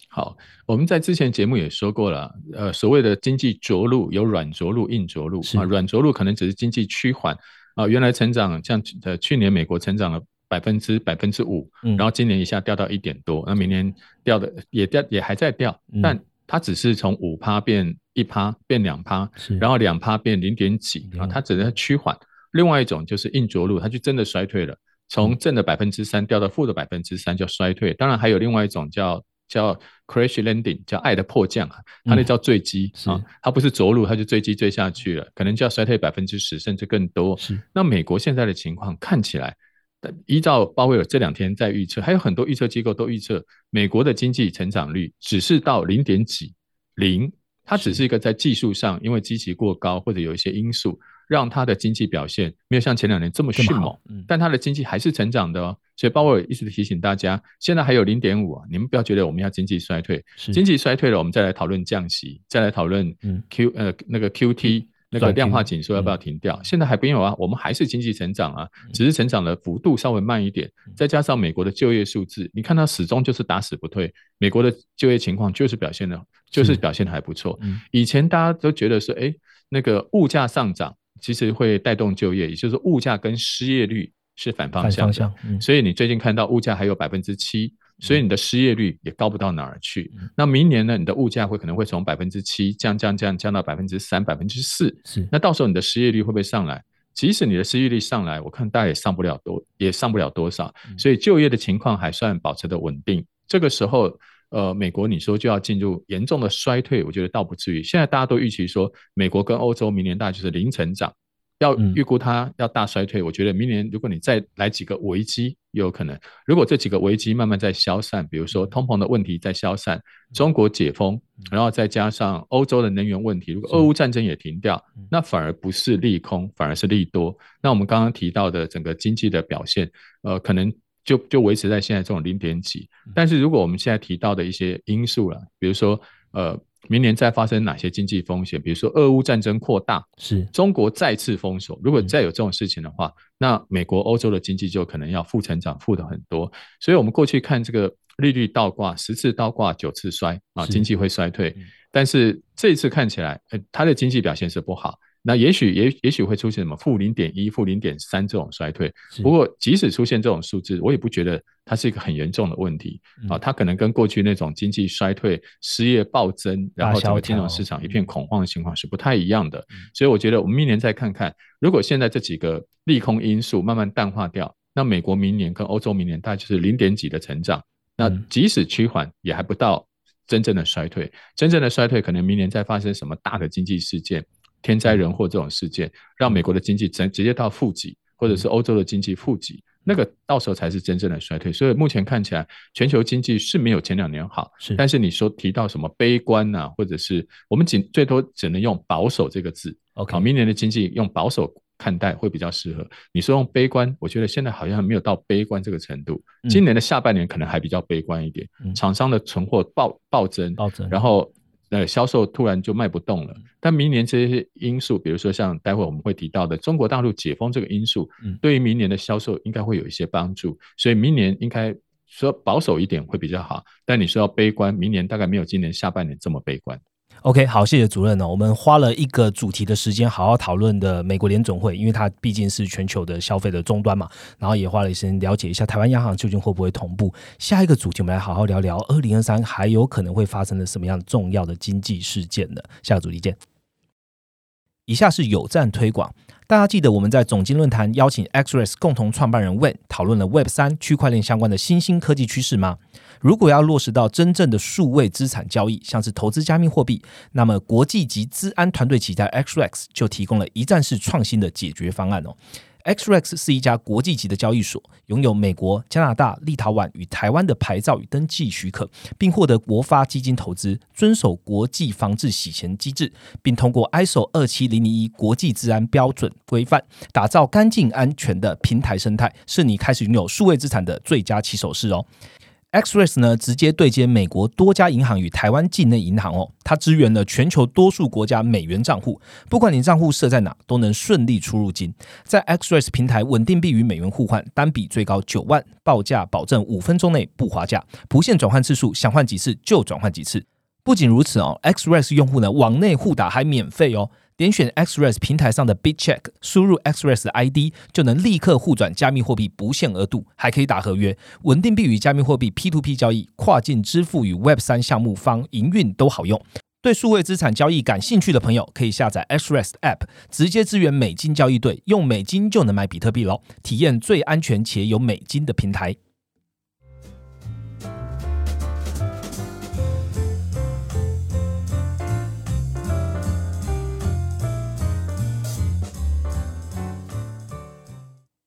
[0.08, 7.36] 好，我们在之前节目也说过了，呃，所谓的经济着陆有软着陆、硬着陆啊，软着陆可能只是经济趋缓
[7.76, 22.18] 啊，原来成长像呃去年美国成长了百分之百分之五，然后今年一下掉到一点多，那明年掉的也掉也还在掉，但它只是从五趴变一趴变两趴，然后两趴变零点几啊，它只是趋缓。
[22.52, 24.76] 另外一种就是硬着陆，它就真的衰退了，
[25.10, 27.94] 从正的百分之三掉到负的百分之三叫衰退。
[27.94, 29.24] 当然还有另外一种叫。
[29.54, 37.38] 叫 crash landing，叫爱的迫降啊，它那叫坠机啊，它不是着陆，它就坠机坠下去了，可能就要衰退百分之十甚至更多。
[37.38, 39.56] 是，那美国现在的情况看起来，
[40.26, 46.52] 依照鲍威尔这两天在预测，还有很多预测机构都预测，美国的经济成长率只是到零点几
[46.96, 47.32] 零，
[47.64, 51.00] 它只是一个在技术上，因为基期过高或者有一些因素。
[51.28, 55.78] 让它的经济表现没有像前两年这么迅猛，但它的经济还是成长的哦。
[55.96, 63.16] 所以鲍威尔一直提醒大家，现在还有零点五啊，你们不要觉得我们要经济衰退，经济衰退了，我们再来讨论降息，再来讨论
[63.52, 66.60] Q 呃那个 QT 那个量化紧缩要不要停掉？
[66.64, 70.68] 现在还没有啊，我们还是经济成长啊，只是成长的幅度稍微慢一点。
[70.96, 77.60] 再加上美国的就业数字，你看它始终就是打死不退，美国的就业情况就是表现的，就是表现的还不错。
[77.92, 79.32] 以前大家都觉得说，哎，
[79.70, 80.96] 那个物价上涨。
[81.22, 85.32] 其实会带动就业，也就是物价跟失业率是反方向的。
[85.62, 90.12] 所以你最近看到物价还有百分之七，所以你的失业率也高不到哪儿去。
[90.36, 94.96] 那明年呢，你的物价会可能会从百分之七降降降降到百分之三、百分之四。
[95.06, 96.84] 是，那到时候你的失业率会不会上来？
[97.14, 100.74] 即使你的失业率上来，我看大概也上不了多，也上不了多少。
[100.98, 103.26] 所以就业的情况还算保持的稳定。
[103.48, 104.20] 这个时候。
[104.54, 107.82] 呃，美国你说就要进入严重的衰退，我觉得倒不至于。
[107.82, 111.12] 现在大家都预期说，美国跟欧洲明年大概就是零成长，
[111.58, 113.24] 要预估它要大衰退。
[113.24, 116.16] 我觉得明年如果你再来几个危机，有可能。
[116.46, 120.00] 如果这几个危机慢慢在消散，比如说通膨的问题在消散，
[120.36, 127.36] 中国解封，然后再加上欧洲的能源问题，如果俄乌战争也停掉，那反而不是利空，反而是利多。
[127.60, 129.90] 那我们刚刚提到的整个经济的表现，
[130.22, 130.72] 呃，可能。
[131.04, 136.00] 就就维持在现在这种零点几，但是如果我们现在提到的一些因素了，比如说
[136.32, 146.52] 呃，明年再发生哪些经济风险，比如说俄乌战争扩大，是中国再次封锁，如果再有这种事情的话，那美国、欧洲的经济就可能要负成长，负的很多。
[146.80, 151.56] 所以，我们过去看这个利率倒挂，十次倒挂九次衰啊，经济会衰退。
[151.92, 154.98] 但是这一次看起来，呃，它的经济表现是不好。
[155.26, 158.94] 那也许也也许会出现什么负零点一、负零点三这种衰退。
[159.22, 163.38] 不过，即使出现这种数字，我也不觉得它是一个很严重的问题啊。
[163.38, 169.66] 它可能跟过去那种经济衰退、失业暴增，然后整个金融市场一片恐慌的情况是不太一样的。
[169.94, 177.64] 所以，我觉得我们明年再看看，如果现在这几个利空因素慢慢淡化掉，那美国明年跟欧洲明年大概就是零点几的成长。
[177.96, 179.88] 那即使趋缓，也还不到
[180.28, 181.10] 真正的衰退。
[181.36, 184.26] 真正的衰退，可能明年再发生什么大的经济事件。
[184.64, 191.52] 天灾人祸这种事件，让美国的经济直直接到负极，或者是欧洲的经济负极，那个到时候才是真正的衰退。
[191.52, 194.50] 所以目前看起来，全球经济是没有前两年好。
[194.58, 199.78] 是，但是你说提到什么悲观啊，或者是我们仅最多只能用保守这个字。
[199.96, 202.88] OK，好，明年的经济用保守看待会比较适合。
[203.12, 206.24] 你说用悲观，我觉得现在好像没有到悲观这个程度。
[206.50, 211.30] 今年的下半年可能还比较悲观一点，厂商的存货暴暴增，暴增，然后。
[211.74, 213.36] 呃，销售突然就卖不动了。
[213.60, 218.08] 但明年这些因素，比如说像待会我们会提到的中国大陆解封这个因素，
[218.40, 220.56] 对于明年的销售应该会有一些帮助。
[220.78, 223.64] 所以明年应该说保守一点会比较好。
[223.86, 226.80] 但你说要悲观，明年大概没有今年下半年这么悲观。
[227.24, 228.28] OK，好，谢谢主任哦。
[228.28, 234.10] 我们花了一个主题的时间，好好讨论的美国联总会，因为它毕竟是全球的消费的终端嘛。
[234.38, 237.14] 然后也花了时间了解一下台湾央行究竟会不会同步。
[237.40, 242.62] 下一个主题，我们来好好聊聊二零二三还有可能会发生的什么样重要的经济事件呢？
[242.82, 243.38] 下个主题见。
[244.86, 246.14] 以下是有赞推广，
[246.46, 252.80] 大家记得我们在总经论坛邀请 XRS 共同创办人 Wen 讨论了 Web 三区块链相关的新兴科技趋势吗？
[253.24, 262.36] 如果要落实到真正的数位资产交易，像是投资加密货币，那么国际级资安团队旗下 XRX 就提供了一站式创新的解决方案哦。
[262.84, 273.10] XRX 是一家国际级的交易所，拥有美国、加拿大、立陶宛与台湾的牌照与登记许可，并获得国发基金投资，遵守国际防治洗钱机制，
[273.42, 276.84] 并通过 ISO 二七零零一国际治安标准规范，
[277.14, 282.06] 打造干净安全的平台生态，是你开始拥有数位资产的最佳起手式哦。
[282.74, 291.94] XRS 呢，直接对接美国多家银行与台湾境内银行哦，它支援了全球多数国家美元账户，不管你账户设在哪，都能顺利出入金。
[292.24, 300.44] 在 XRS 平台稳定币与美元互换，单笔最高九万，报价保证五分钟内不划价，不限转换次数，想换几次就转换几次。
[300.84, 304.10] 不仅如此哦，XRS 用户呢，往内互打还免费哦。
[304.36, 311.16] 点选 xres 平台上的 BitCheck，输入 xres ID，就能立刻互转加密货币，不限额度，还可以打合约。
[311.44, 316.44] 稳定币与加密货币 P2P 交易、跨境支付与 Web 三项目方营运都好用。
[316.82, 325.96] 对数位资产交易感兴趣的朋友，可以下载 xres App，直接支援美金交易对，用美金就能买比特币喽，体验最安全且有美金的平台。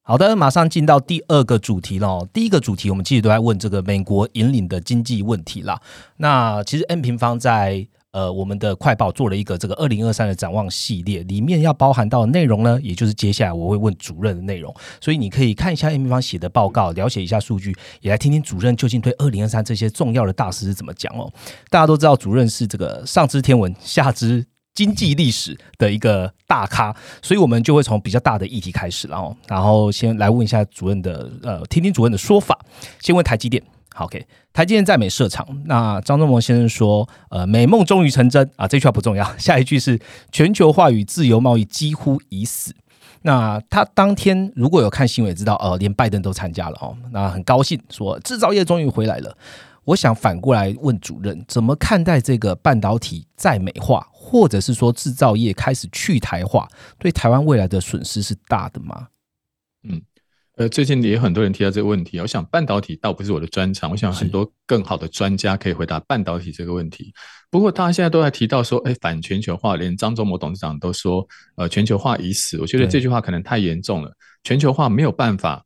[0.09, 2.25] 好的，马上进到第二个主题了。
[2.33, 5.81] 第一个主题，我们继续都在问这个美国引领的经济问题啦。
[6.19, 14.73] 那其实 N 平方在呃我们的快报做了一个这个二零二三的展望系列，里面要包含到的内容呢，也就是接下来我会问主任的内容。
[15.01, 21.29] 所以你可以看一下 N 平方写的报告，了解一下数据，也来听听主任究竟对二零二三这些重要的大事是怎么讲哦。
[21.69, 24.47] 大家都知道，主任是这个上知天文，下知。
[24.77, 32.57] 经济历史的一个大咖，所以我们就会从比较大的议题开始，然后，然后先来问一下主任的，呃，听听主任的说法。
[33.01, 33.61] 先问台积电，
[33.95, 35.45] 好，OK，台积电在美设厂。
[35.65, 39.99] 那张忠谋先生说，呃，美梦终于成真啊，这句话不重要，下一句是
[40.31, 42.75] 全球化与自由贸易几乎已死。
[43.23, 49.37] 那他当天如果有看新闻，知道，呃，连拜登都参加了哦，那很高兴说制造业终于回来了。
[49.87, 59.07] 我想反过来问主任，怎么看待这个半导体在美化，或者是说制造业开始去台化，对台湾未来的损失是大的吗？
[59.89, 60.03] 嗯，
[60.57, 62.19] 呃，最近也有很多人提到这个问题。
[62.19, 67.15] 我想半导体倒不是我的专长，我想很多更好的专家可以回答半导体这个问题。
[67.53, 72.61] 不过大家现在都在提到说，哎，反全球化，连张忠谋董事长都说，呃，全球化已死。
[72.61, 74.13] 我觉得这句话可能太严重了，
[74.43, 75.65] 全球化没有办法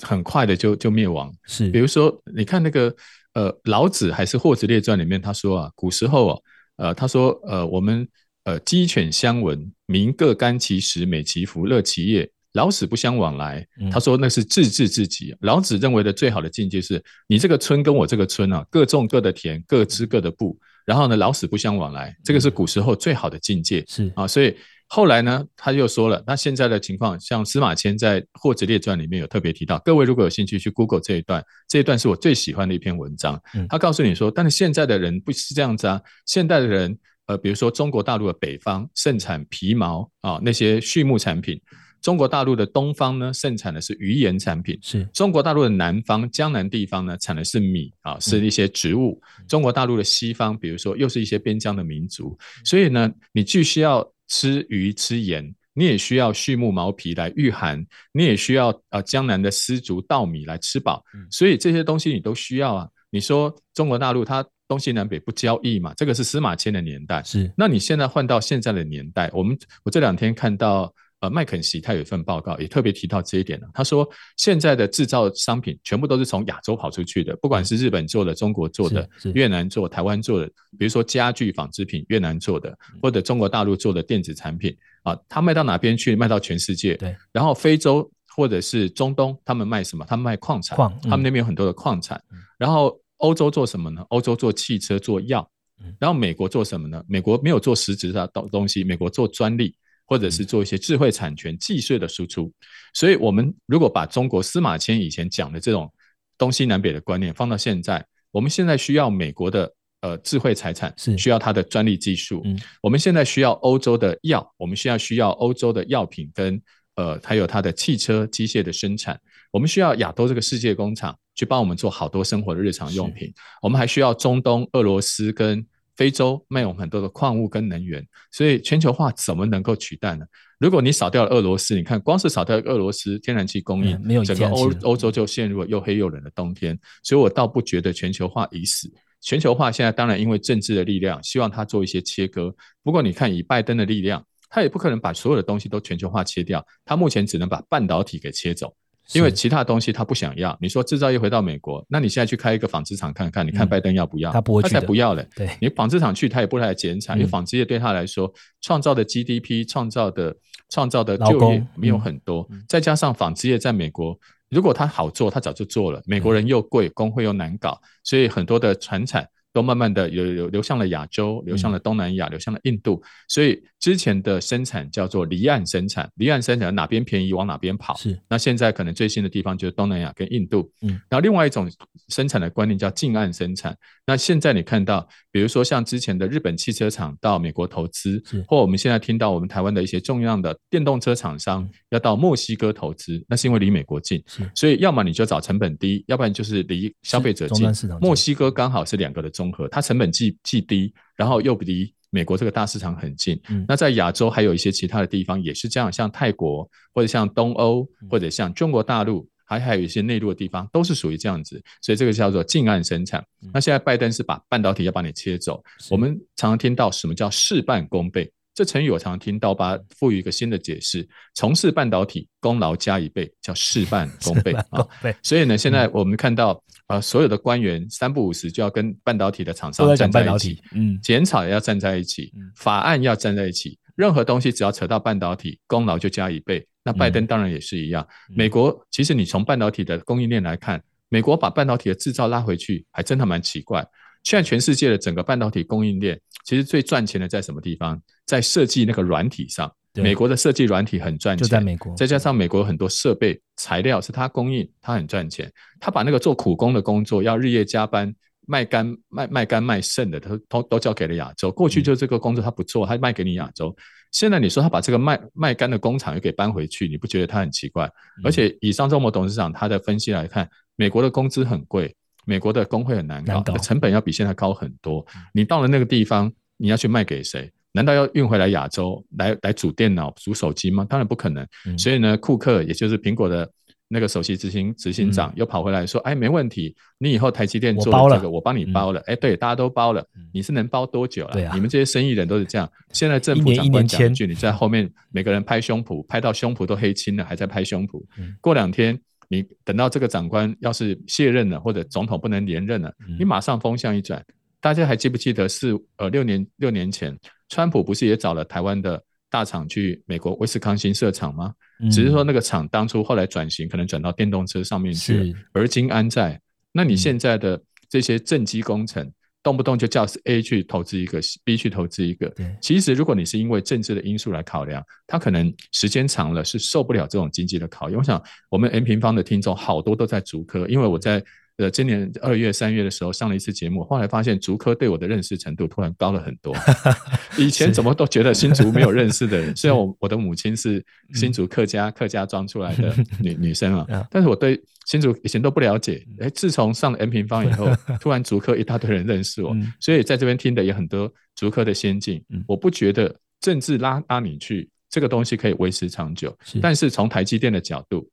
[0.00, 1.30] 很快的就就灭亡。
[1.44, 2.90] 是，比如说你看那个。
[3.34, 6.38] 呃，老子还是《货子列传》里面他说啊，古时候啊，
[6.78, 8.08] 呃，他说呃，我们
[8.44, 13.64] 呃鸡犬相闻，民各甘其食，美其服，乐其业，老死不相往来。
[13.92, 15.36] 他说那是自治自己。
[15.40, 23.84] 老子认为的最好的境界是，你这个村跟我这个村啊，各种各的田，各织各的布，然后呢，老死不相往来，这个是古时候最好的境界。
[23.86, 24.56] 是啊，所以。
[24.90, 33.38] 后来呢，他又说了，那现在的情况，像司马迁在《货殖列传》里面有特别提到，各位如果有兴趣去 Google 这一段，这一段是我最喜欢的一篇文章。
[33.68, 41.58] 他告诉你说，但是现在的人不是这样子啊，现代的人，呃，比如说中国大陆的北方盛产皮毛啊，那些畜牧产品；
[42.00, 52.38] 中国大陆的东方呢，盛产的是渔盐产品；是中国大陆的南方江南地方呢，产的是米啊，是一些植物；中国大陆的西方，比如说又是一些边疆的民族。
[52.64, 54.10] 所以呢，你既需要。
[54.28, 62.88] 吃鱼吃盐，你也需要畜牧毛皮来御寒，你也需要啊江南的丝竹稻米来吃饱，所以这些东西你都需要啊。
[63.10, 65.92] 你说中国大陆它东西南北不交易嘛？
[65.96, 67.50] 这个是司马迁的年代，是。
[67.56, 70.94] 那你现在换到现在的年代，我们我这两天看到。
[71.20, 73.66] 呃，麦肯锡他有一份报告，也特别提到这一点呢。
[73.74, 80.46] 他说，现在的制造商品全部都是从亚洲跑出去的，不管是日本做的、中国做的、越南做、台湾做的，
[80.78, 86.14] 比如说家具、纺织品，越南做的，或者中国大陆做的电子产品啊，他卖到哪边去？
[86.14, 86.94] 卖到全世界。
[86.94, 87.16] 对。
[87.32, 90.04] 然后非洲或者是中东，他们卖什么？
[90.08, 92.22] 他们卖矿产，他们那边有很多的矿产。
[92.56, 94.04] 然后欧洲做什么呢？
[94.10, 95.50] 欧洲做汽车、做药。
[95.98, 97.02] 然后美国做什么呢？
[97.08, 99.74] 美国没有做实质的东东西，美国做专利。
[100.08, 102.50] 或者是做一些智慧产权技术的输出，
[102.94, 105.92] 所以，我们如果把中国司马迁以前讲的这种
[106.38, 111.18] 东西南北的观念放到现在，我们现在需要美国的呃智慧财产，是。
[111.18, 112.40] 需要它的专利技术。
[112.46, 116.58] 嗯，我们现在需要欧洲的药，我们需要需要欧洲的药品跟
[116.94, 123.30] 呃还有它的汽车机械的生产，我们需要亚洲这个世界工厂去帮我们做好多生活的日常用品，
[123.60, 125.66] 我们还需要中东、俄罗斯跟
[125.98, 130.24] 非洲卖我们很多的矿物跟能源，所以全球化怎么能够取代呢？
[130.60, 136.78] 如果你少掉了俄罗斯，你看光是少掉俄罗斯天然气供应，没有整个欧欧洲就陷入了又黑又冷的冬天。
[137.02, 138.88] 所以我倒不觉得全球化已死。
[139.20, 142.54] 全球化现在当然因为政治的力量，希望它做一些切割。
[142.84, 148.72] 不过你看以拜登的力量，他也不可能把所有的东西都全球化切掉，他目前只能把半导体给切走。
[149.14, 154.30] 因为其他东西他不想要，你说制造业回到美国，那你现在去开一个纺织厂看看，你看拜登要不要？
[154.30, 155.26] 他不会去他才不要嘞。
[155.34, 158.30] 对，你纺织厂去，他也不来减产，因为纺织业对他来说
[158.60, 160.36] 创造的 GDP、创造的
[160.68, 164.18] 创造的就业没有很多，再加上纺织业在美国，
[164.50, 166.02] 如果他好做，他早就做了。
[166.04, 169.26] 美国人又贵，工会又难搞，所以很多的船产。
[169.52, 173.02] 都慢慢的有有流向了亚洲，流向了东南亚，流向了印度。
[173.28, 177.96] 所以之前的生产叫做离岸生产，离岸生产哪边便宜往哪边跑。
[177.96, 178.18] 是。
[178.28, 180.70] 那现在可能最新的地方就是东南亚跟印度。
[180.82, 180.90] 嗯。
[181.08, 181.70] 然后另外一种
[182.08, 183.76] 生产的观念叫近岸生产。
[184.06, 194.22] 那现在你看到，比如说像之前的日本汽车厂到美国投资，或我们现在听到我们台湾的一些重要的电动车厂商要到墨西哥投资，那是因为离美国近。
[194.54, 197.70] 所以要么你就找成本低，要不然就是离消费者近。
[198.00, 203.40] 墨西哥刚好是两个的综合，它成本既既低，然后又离美国这个大市场很近。
[203.68, 211.62] 那在亚洲还有一些其他的地方也是这样，像泰国或者像东欧或者像中国大陆，还还有一些内陆的地方都是属于这样子。
[211.80, 213.24] 所以这个叫做近岸生产。
[213.54, 215.62] 那现在拜登是把半导体要把你切走。
[215.88, 218.28] 我们常常听到什么叫事半功倍。
[218.58, 224.84] 这成语我常常听到，把它赋予一个新的解释：从事半导体，功劳加一倍，叫事半 功倍啊。
[225.22, 236.66] 所以呢，现在我们看到啊，所有的官员三不五时就要跟半导体的厂商站在一起，嗯，剪草也要站在一起，法案要站在一起，任何东西只要扯到半导体，功劳就加一倍。
[236.82, 238.04] 那拜登当然也是一样。
[238.34, 243.86] 美国其实你从半导体的供应链来看，美国把半导体的制造拉回去，还真的蛮奇怪。
[244.24, 248.00] 现在全世界的整个半导体供应链，其实最赚钱的在什么地方？
[248.26, 251.42] 在设计那个软体上，美国的设计软体很赚钱。
[251.42, 255.50] 就在美国，再加上美国很多设备材料是他供应，他很赚钱。
[255.80, 258.14] 他把那个做苦工的工作，要日夜加班
[258.46, 261.50] 卖干卖卖干卖肾的，他都都交给了亚洲。
[261.50, 263.74] 过去就这个工作他不做，他卖给你亚洲。
[264.10, 267.90] 现在你说他把这个卖卖干的工厂又给搬回去，你不觉得他很奇怪？
[268.24, 271.94] 而且以上周末董事长他的分析来看，美国的工资很贵。
[272.28, 275.04] 美国的工会很难搞，成本要比现在高很多。
[275.32, 277.50] 你到了那个地方，你要去卖给谁？
[277.72, 280.86] 难道要运回来亚洲来来组电脑、组手机吗？
[280.90, 281.46] 当然不可能。
[281.78, 283.50] 所以呢，库克也就是苹果的
[283.88, 290.06] 那个首席执行执行长又跑回来说：“哎，没问题，你以后台积电做这个，我帮你包了。”哎，对，大家都包了。
[290.30, 291.50] 你是能包多久了？
[291.54, 292.70] 你们这些生意人都是这样。
[292.92, 298.02] 现在政府长官讲一句，你在后面每个人拍胸脯，拍到胸脯都黑青了，还在拍胸脯。
[298.42, 299.00] 过两天。
[299.28, 304.24] 你等到这个长官要是卸任了，或者总统不能连任了，你马上风向一转。
[304.60, 307.16] 大家还记不记得是呃六年六年前，
[307.48, 309.00] 川普不是也找了台湾的
[309.30, 311.54] 大厂去美国威斯康星设厂吗？
[311.92, 316.40] 只是说那个厂当初后来转型，可能转到电动车上面去了，而今安在？
[316.72, 319.12] 那你现在的这些政绩工程？
[319.42, 322.32] 动不动就叫 A 去投资一个，B 去投资一个。
[322.60, 327.98] 其实如果你是因为政治的因素来考量，他可能时间长了是受不了这种经济的考验。
[327.98, 331.24] 我想我们 M 平方的听众好多都在足科，因为我在。
[331.58, 336.54] 呃，今年二月、三月的时候上了一次节目，后来发现竹科对我的认识程度突然高了很多。
[337.36, 340.84] 以前怎么都觉得新竹没有认识的人， 虽然我我的母亲是
[341.14, 346.06] 新竹客家客家庄出来的 女女生啊，但是我对新竹以前都不了解。
[346.20, 347.68] 哎，自从上了 M 平方以后，
[348.00, 352.24] 突然竹科一大堆人认识我，所以在这边听的也很多竹科的先进。
[352.46, 358.08] 我不觉得政治拉拉你去这个东西可以维持长久，但是从台积电的角度，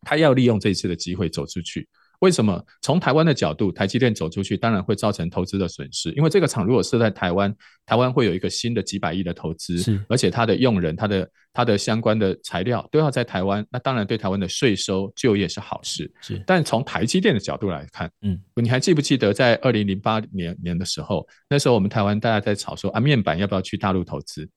[0.00, 1.86] 他要利用这次的机会走出去。
[2.20, 6.10] 为什么从台湾的角度，台积电走出去，当然会造成投资的损失。
[6.12, 7.54] 因为这个厂如果设在台湾，
[7.84, 16.10] 台湾会有一个新的几百亿的投资，是，而且它的用人、它的它的相关的材料都要在台湾，那当然对台湾的税收、就业是好事。
[16.20, 24.48] 是，但从台积电的角度来看，嗯，你还记不记得在二零零八年年的时候，那时候我们台湾大家在吵说啊，面板要不要去大陆投资？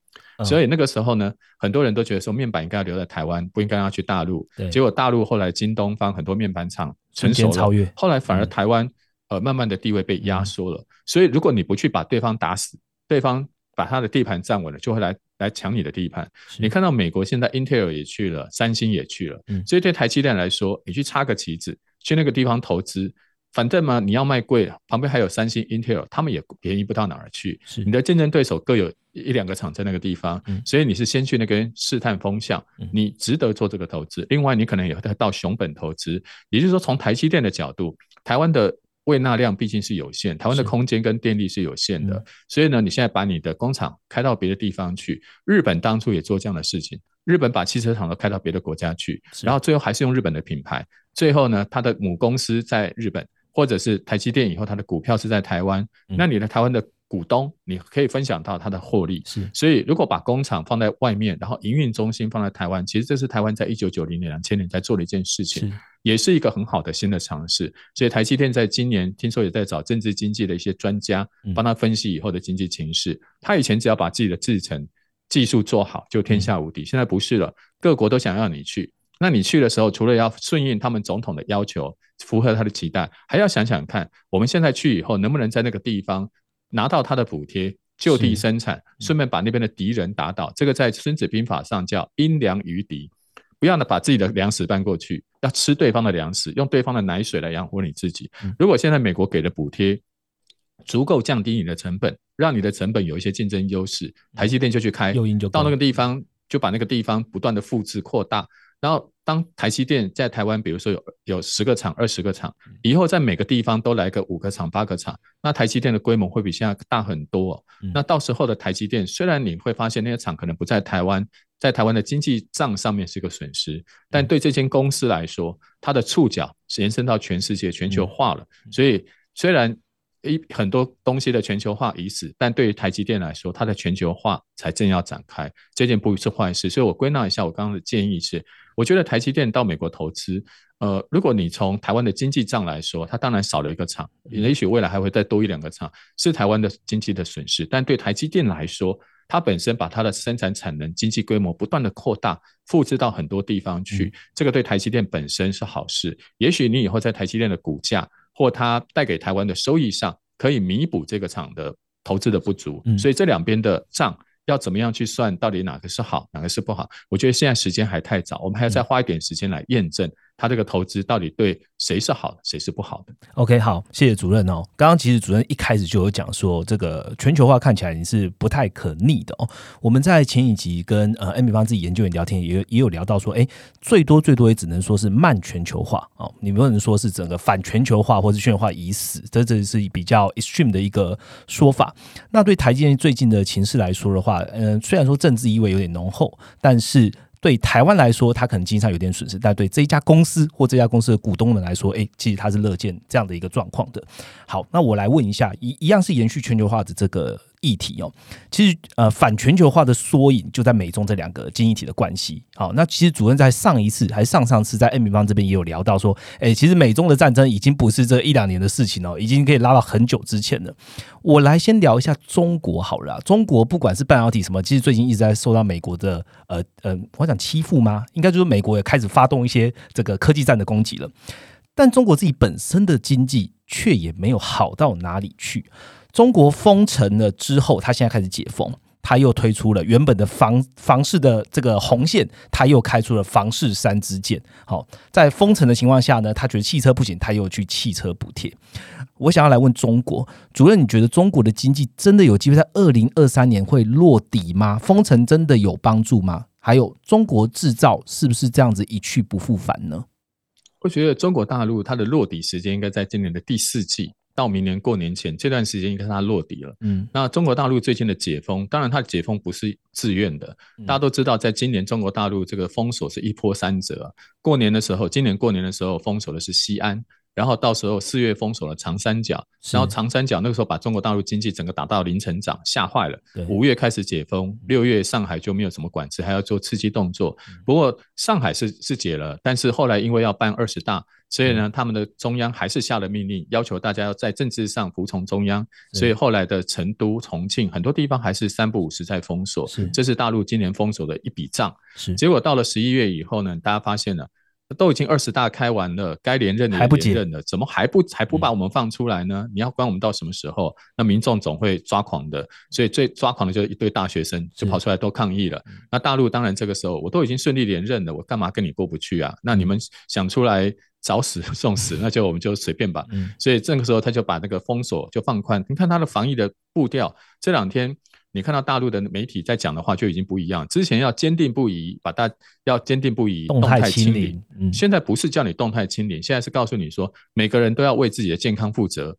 [0.44, 4.48] 所以那个时候呢，很多人都觉得说面板应该要留在台湾，不应该要去大陆。
[4.70, 8.90] 结果大陆后来京东方很多面板厂成熟了，后来反而台湾
[9.30, 10.84] 呃慢慢的地位被压缩了。
[11.06, 16.30] 所以如果你不去把对方打死，对方把他的地盘站稳了，就会来来抢你的地盘。
[16.58, 23.14] 你看到美国现在 Intel 也去了，三星也去了，所以对台积电来说，你去插个旗子去那个地方投资。
[23.54, 27.60] 反正嘛，你要卖贵，旁边还有三星、Intel，他们也便宜不到哪儿去。
[27.64, 34.26] 是你的竞争对手各有一两个厂在那个地方，所以你是先去那边试探风向，你值得做这个投资。
[34.30, 45.22] 另外，你可能也会到熊本投资，也就是说，从台积电的角度，台湾的未纳量毕竟是有限，台湾的空间跟电力是有限的，所以呢，你现在把你的工厂开到别的地方去。
[45.46, 50.84] 日本当初也做这样的事情，日本把汽车厂都开到别的国家去，然后最后还是用日本的品牌，
[51.14, 53.24] 最后呢，它的母公司在日本。
[53.54, 59.22] 或者是台积电以后，它的股票是在台湾，那你的台湾的股东，你可以分享到它的获利。
[59.26, 67.72] 是，所以如果把工厂放在外面，然后营运中心放在台湾，其实这是台湾在一九九零年、两千年在做的一件事情，也是一个很好的新的尝试。
[67.94, 73.20] 所以台积电在今年听说也在找政治经济的一些专家，帮他分析以后的经济情势。
[73.40, 74.88] 他以前只要把自己的制程
[75.30, 76.84] 技术做好，就天下无敌。
[76.84, 78.92] 现在不是了，各国都想要你去。
[79.20, 86.30] 那你去的时候，除了要顺应他们总统的要求，符合他的期待，还要想想看，我们现在去以后，能不能在那个地方
[86.70, 90.52] 拿到他的补贴，就地生产，顺便把那边的敌人打倒。
[90.56, 93.10] 这个在《孙子兵法》上叫因粮于敌，
[93.60, 98.30] 不要呢把自己的粮食搬过去，要吃对方的粮食，用对方的奶水来养活你自己。
[98.58, 100.00] 如果现在美国给的补贴
[100.86, 105.14] 足够降低你的成本，让你的成本有一些竞争优势，台积电就去开，
[105.52, 108.46] 到那个地方就把那个地方不断的复制扩大。
[108.84, 117.64] 然后，当台积电在台湾，比如说有有十个厂、二十个厂，以后在每个地方都来个五个厂、八个厂，那台积电的规模会比现在大很多。
[117.94, 121.26] 那到时候的台积电，虽然你会发现那些厂可能不在台湾，
[121.58, 128.46] 在台湾的经济账上面是个损失，但对这间公司来说，它的触角延伸到全世界，全球化了。
[128.70, 129.74] 所以虽然。
[130.26, 136.70] 一很多东西的全球化已死，但对于台积电来说，它的全球化才正要展开，这件不是坏事。
[136.70, 138.42] 所以我归纳一下，我刚刚的建议是，
[138.76, 140.44] 我觉得台积电到美国投资，
[140.80, 147.66] 呃，如果你从台湾的经济账来说，它当然少了一个厂，也许未来还会再多一两个厂，是台湾的经济的损失。
[147.66, 148.98] 但对台积电来说，
[149.28, 156.18] 它本身把它的生产产能、经济规模不断的扩大，复制到很多地方去，这个对台积电本身是好事。
[156.38, 158.08] 也许你以后在台积电的股价。
[158.36, 161.72] 或它带给台湾的收益上，可以弥补这个厂的
[162.04, 165.36] 投资的不足，所以这两边的账要怎么样去算？
[165.38, 166.90] 到底哪个是好，哪个是不好？
[167.10, 170.12] 我觉得现在时间还太早，我们还要再花一点时间来验证。
[170.36, 174.64] 他这个投资到底对谁是好的，谁是不好的？OK，好，谢谢主任哦。
[174.76, 179.48] 刚刚其实主任一开始就有讲说，这个全球化看起来你是不太可逆的哦。
[179.80, 183.48] 我们在前几集跟呃 M 比方自己研究员聊天，也也有聊到说，哎，
[183.80, 191.18] 最多最多也只能说是慢全球化哦，你不能说是整个反全球化或者全球化已死，这这是比较 extreme 的一个
[191.48, 191.96] 说法。
[192.32, 197.12] 那对台积电最近的情势来说的话，嗯，虽然说政治意味有点浓厚，但是。
[197.44, 204.02] 对台湾来说，它可能经济上有点损失，但对这一家公司或这家公司的股东们来说，哎，其实他是乐见这样的一个状况的。
[204.48, 207.38] 好，那我来问一下，一一样是延续全球化的这个。
[207.64, 208.14] 议题哦，
[208.52, 212.44] 其实呃反全球化的缩影就在美中这两个经济体的关系。
[212.56, 220.76] 好，那其实主任在上一次还是上上次在 M 方这边也有聊到说，哎，其实美中的战争已经不是这一两年的事情哦，已经可以拉到很久之前了。
[221.22, 228.06] 我来先聊一下中国好了，中国不管是半导体什么，其实最近一直在受到美国的呃呃，我想欺负吗？
[228.14, 231.10] 应该就是美国也开始发动一些这个科技战的攻击了。
[231.74, 235.72] 但中国自己本身的经济却也没有好到哪里去。
[236.14, 244.40] 中国封城了之后，他现在开始解封，他又推出了原本的房房市的这个红线，他又开出了房市三支箭。
[244.64, 248.56] 好，在封城的情况下呢，他觉得汽车不行，他又去汽车补贴。
[249.18, 254.78] 我想要来问中国主任，你觉得中国的经济真的有机会在二零二三年会落底吗？
[254.78, 256.46] 封城真的有帮助吗？
[256.60, 260.06] 还有中国制造是不是这样子一去不复返呢？
[260.82, 264.14] 我觉得中国大陆它的落底时间应该在今年的第四季。
[264.36, 266.76] 到明年过年前这段时间，应该它落底了。
[266.82, 270.58] 嗯，那中国大陆最近的解封，当然它的解封不是自愿的。
[270.88, 274.14] 大家都知道，在今年中国大陆这个封锁是一波三折。
[274.42, 277.04] 过年的时候，今年过年的时候封锁的是西安。
[277.36, 283.20] 然后到时候四月封锁了长三角，然后长三角那个时候把中国大陆经济整个打到零成长，吓坏了。
[283.50, 287.36] 五月开始解封，六月上海就没有什么管制，还要做刺激动作。
[287.66, 295.66] 不过上海是是解了，但是后来因为要办二十大，所以呢，他们的中央还是下了命令，要求大家要在政治上服从中央。
[295.94, 299.68] 所以后来的成都、重庆很多地方还是三不五时在封锁。
[299.92, 301.76] 这是大陆今年封锁的一笔账。
[301.96, 304.30] 是，结果到了十一月以后呢，大家发现了。
[304.78, 309.48] 都已经二十大开完了，该连任的还不连任了，怎么还不还不把我们放出来呢？
[309.54, 310.76] 你要关我们到什么时候？
[310.98, 315.62] 那民众总会抓狂的，所以最抓狂的就是一堆大学生就跑出来都抗议了。
[315.92, 319.36] 那大陆当然这个时候我都已经顺利连任了，我干嘛跟你过不去啊？
[319.44, 323.06] 那你们想出来找死送死， 那就我们就随便吧。
[323.38, 325.64] 所以这个时候他就把那个封锁就放宽。
[325.70, 327.96] 你看他的防疫的步调，这两天
[328.34, 330.68] 你看到大陆的媒体在讲的话就已经不一样。
[330.68, 332.30] 之前要坚定不移，把大
[332.66, 334.44] 要坚定不移，动态清零。
[334.74, 339.16] 现在不是叫你动态清零，现在是告诉你说每个人都要为自己的健康负责。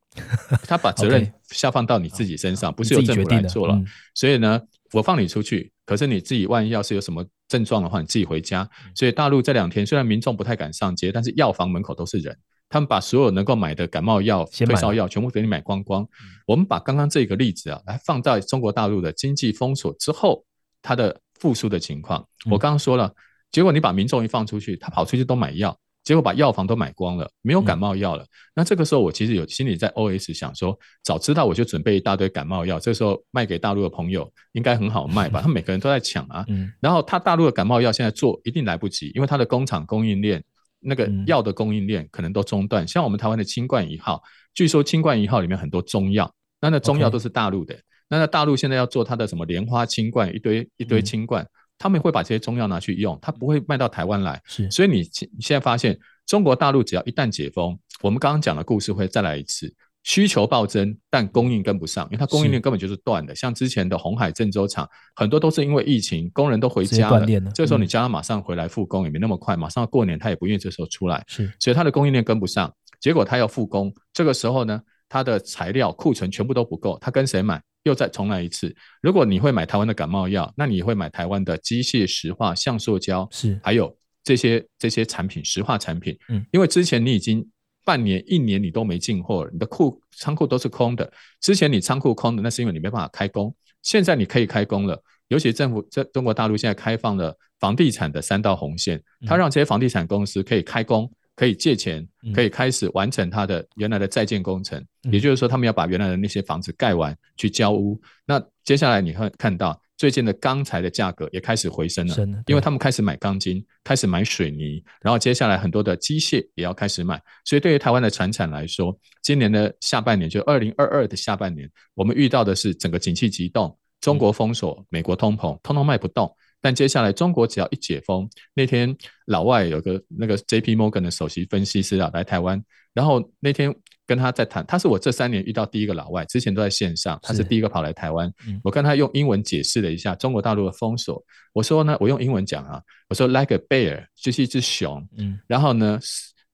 [0.64, 3.80] 他把责任 下放到你自己身上，不是由政府来做了。
[4.14, 4.60] 所以呢，
[4.92, 7.24] 我放你出去，可是你自己万一要是有什么。
[7.46, 8.68] 症状的话，你自己回家。
[8.94, 12.36] 所以大陆这两天虽然民众不太敢上街，但是药房门口都是人，
[12.68, 16.06] 他们把所有能够买的感冒药、退烧药全部给你买光光。
[16.46, 20.44] 我们把刚刚这个例子啊，来放在中国大陆的经济封锁之后，
[20.82, 22.26] 它的复苏的情况。
[22.50, 23.12] 我刚刚说了，
[23.52, 25.76] 结果你把民众一放出去，他跑出去都买药。
[26.02, 28.26] 结果把药房都买光了，没有感冒药了。
[28.54, 35.40] 那这个时候，我其实有心里在 OS 想说，早知道我就准备一大堆感冒药，这时候卖给大陆的朋友应该很好卖吧？
[35.42, 36.44] 他每个人都在抢啊。
[36.78, 40.44] 然后他大陆的感冒药现在做一定来不及，因为他的工厂供应链
[40.84, 42.86] 那个药的供应链可能都中断。
[42.86, 44.22] 像我们台湾的清冠一号，
[44.52, 47.74] 据说清冠一号里面很多中药，那那中药都是大陆的。
[48.08, 51.46] 那那大陆现在要做它的什么莲花清冠，一堆一堆清冠。
[51.76, 54.40] 他们会把这些中药拿去用，他不会卖到台湾来。
[54.46, 59.74] 是，所以你你现在发现，中国大陆只要一旦解封，我们刚刚讲的故事会再来一次，
[60.04, 63.34] 需求暴增，但供应跟不上，因为它供应链根本就是断的。
[63.34, 71.24] 像之前的红海郑州厂，很多都是因为疫情，工人都回家了，这个时候你叫他马上回来复工也没那么快，马上要过年他也不愿意这时候出来。
[71.26, 77.60] 是，所以他的供应链跟不上，结果他要复工，这个时候呢，他的材料库存全部都不够，他跟谁买？
[77.84, 78.74] 又再重来一次。
[79.02, 86.16] 如果你会买台湾的感冒药，那你会买台湾的机械石化、橡塑胶，是还有这些这些产品，石化产品。
[86.30, 87.46] 嗯，因为之前你已经
[87.84, 91.12] 半年、一年你都没进货，你的库仓库都是空的。
[91.40, 93.54] 之前你仓库空的，那是因为你没办法开工。
[93.82, 101.10] 现在你可以开工了，尤其政府在中国大陆现在开放了房地产的三道红线，它让这些房地产公司可以开工。
[101.36, 104.80] 可以借钱，可以开始完成他的原来的在建工程，
[105.10, 108.00] 也就是说，他们要把原来的那些房子盖完去交屋。
[108.24, 117.18] 那接下来你会看到最近的钢材的价格也开始回升了，因为他们开始买钢筋，开始买水泥，然后接下来很多的机械也要开始买。
[117.42, 126.30] 所以对于台湾的产产来说，今年的下半年，就二零二二的下半年，我们遇到的是整个景气急动，中国封锁，美国通膨，通通卖不动。
[126.60, 128.94] 但接下来，中国只要一解封，那天
[129.24, 133.74] 老外有个那个 J P Morgan 的首席分析师啊来台湾，然后那天
[134.06, 138.30] 跟他在谈，他是我这三年遇到第一个老外，之前都在线上，他是第一个跑来台湾。
[138.62, 141.22] 我跟他用英文解释了一下中国大陆的封锁。
[141.52, 145.98] 我说呢，我用英文讲啊，我说 like a bear 就是一只熊，嗯，然后呢，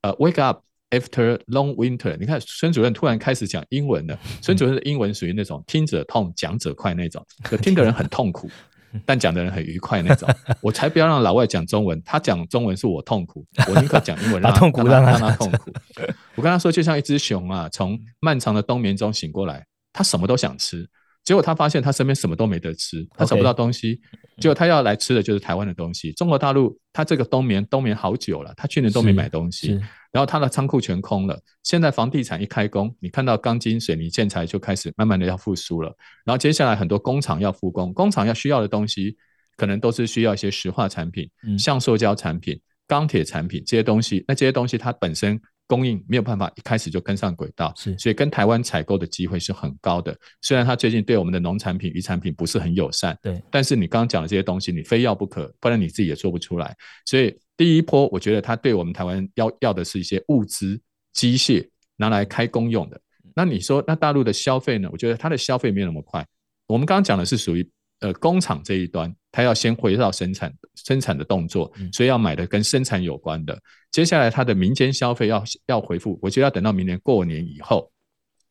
[0.03, 2.17] 呃，wake up after long winter。
[2.19, 8.49] 你看孙主任突然开始讲英文了，孙主任的英文属于那种听者痛讲者快那种，可听的人很痛苦。
[9.07, 10.29] 但讲的人很愉快那种，
[10.61, 15.71] 我才不要让老外讲中文，他讲中文是我痛苦， 我宁可讲英文让他痛苦，让他痛苦。
[16.35, 20.89] 我跟他说，就像一只熊啊，从漫长的冬眠中醒过来，他什么都想吃。
[21.23, 24.01] 结果他发现他身边什么都没得吃，他找不到东西。
[24.39, 26.13] 结果他要来吃的就是台湾的东西。
[26.13, 29.79] 中国大陆他这个冬眠冬眠好久了，他去年都没买东西，
[30.11, 31.39] 然后他的仓库全空了。
[31.63, 35.95] 现在房地产一开工，你看到钢筋水泥建材就开始慢慢的要复苏了。
[36.25, 39.17] 然后接下来很多工厂要复工，工厂要需要的东西
[39.57, 42.59] 可能都是需要一些石化产品、像塑胶产品、
[42.89, 44.25] 钢铁产品这些东西。
[44.27, 45.41] 那这些东西它本身。
[45.71, 50.13] 供应没有办法一开始就跟上轨道，是，所以跟台湾采购的机会是很高的。
[50.43, 56.77] 虽然它最近对我们的农产品、渔产品不是很友善，对，但是你刚刚讲的这些东西，你非要不可，不然你自己也做不出来。
[57.07, 60.81] 所以第一波，我觉得它对我们台湾要要的是一些物资、
[61.13, 61.65] 机械
[61.95, 63.01] 拿来开工用的。
[63.37, 64.89] 那你说，那大陆的消费呢？
[64.91, 66.27] 我觉得它的消费没有那么快。
[66.67, 67.71] 我们刚刚讲的是属于。
[68.01, 73.59] 呃，工厂这一端，他要先回到生产生产的动作，所以要买的跟生产有关的。
[73.91, 77.93] 接下来，他的民间消费要要回复，我觉得要等到明年过年以后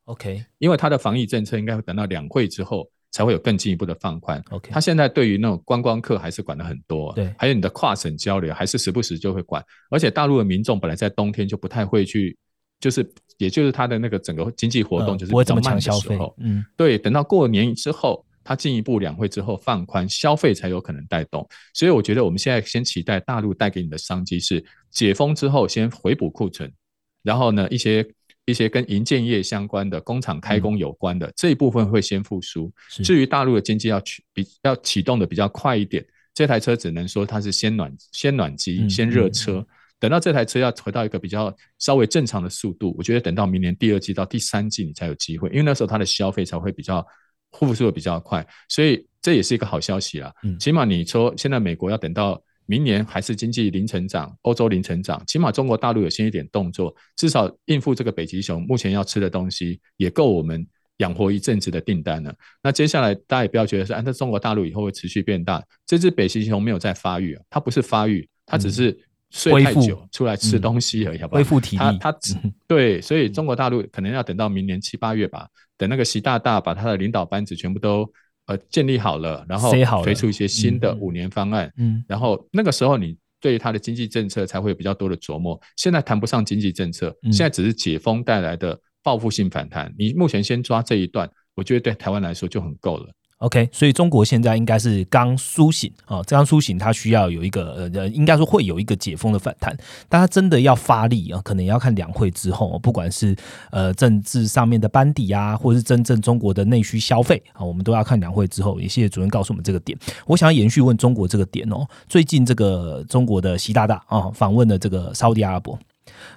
[0.06, 4.40] ，OK，因为他的防疫政策应该会等到两会之后才会有更进一步的放宽。
[4.52, 9.66] OK，他现在对于那种观光客还是管的很多，对，还有你的跨省交流还是时不时就会管。
[9.90, 12.38] 而且大陆的民众本来在冬天就不太会去，
[12.80, 13.04] 就是
[13.40, 16.16] 也就是他的那个整个经济活动就是不会这么强消费。
[16.38, 18.24] 嗯，对，等到过年之后。
[18.50, 26.74] 它进一步两会之后放宽消费才有可能带动，所以我觉得我们现在先期待大陆带给你的商机是解封之后先回补库存，
[27.22, 28.04] 然后呢一些
[28.46, 32.74] 一些跟银建业相关的工厂开工有关的这一部分会先复苏。
[33.04, 39.64] 至于大陆的经济要去比要启动的比较快一点，这台车只能说它是先暖先暖机先热车，
[40.00, 47.06] 等到这台车要回到一个比较稍微正常的速度，我觉得等到明年第二季到第三季你才有机会，因为那时候它的消费才会比较。
[47.52, 50.32] 复苏的比较快，所以这也是一个好消息啊。
[50.44, 60.66] 嗯，起码你说现在美国要等到明年还是经济零成长，欧洲零成长，起码中国大陆有先一点动作，至少应付这个北极熊目前要吃的东西，也够我们
[60.98, 62.34] 养活一阵子的订单了。
[62.62, 68.96] 那接下来大家也不要觉得说，啊，那中国大陆以后会持续变大，这只北极熊没有在发育啊，它不是发育，它只是
[69.32, 71.38] 睡太久出来吃东西而已，好不好？
[71.38, 72.36] 恢复体力，它它只
[72.68, 75.48] 对，所以中国大陆可能要等到明年七八月吧，
[75.80, 78.08] 等那个习大大把他的领导班子全部都。
[78.46, 79.72] 呃，建立好了，然后
[80.04, 85.56] 推出一些新的五年方案，嗯，然后那个时候你对他的经济政策才会有比较多的琢磨。
[85.76, 89.94] 现在谈不上经济政策，现在只是解封带来的报复性反弹。
[90.00, 93.14] 你目前先抓这一段，我觉得对台湾来说就很够了。
[93.40, 99.74] OK，所以中国现在应该是刚苏醒啊，刚苏醒，它需要有一个呃，应该说会有一个解封的反弹，
[100.10, 103.34] 但它真的要发力啊，可能也要看两会之后，不管是
[103.72, 108.78] 呃政治上面的班底啊，或者是真正中国的内需消费啊，我们都要看两会之后。
[108.78, 115.80] 也谢谢主任告诉我们这个点，我想要延续问中国这个点哦，最近这个中国的习大大啊访问了这个沙特阿拉伯。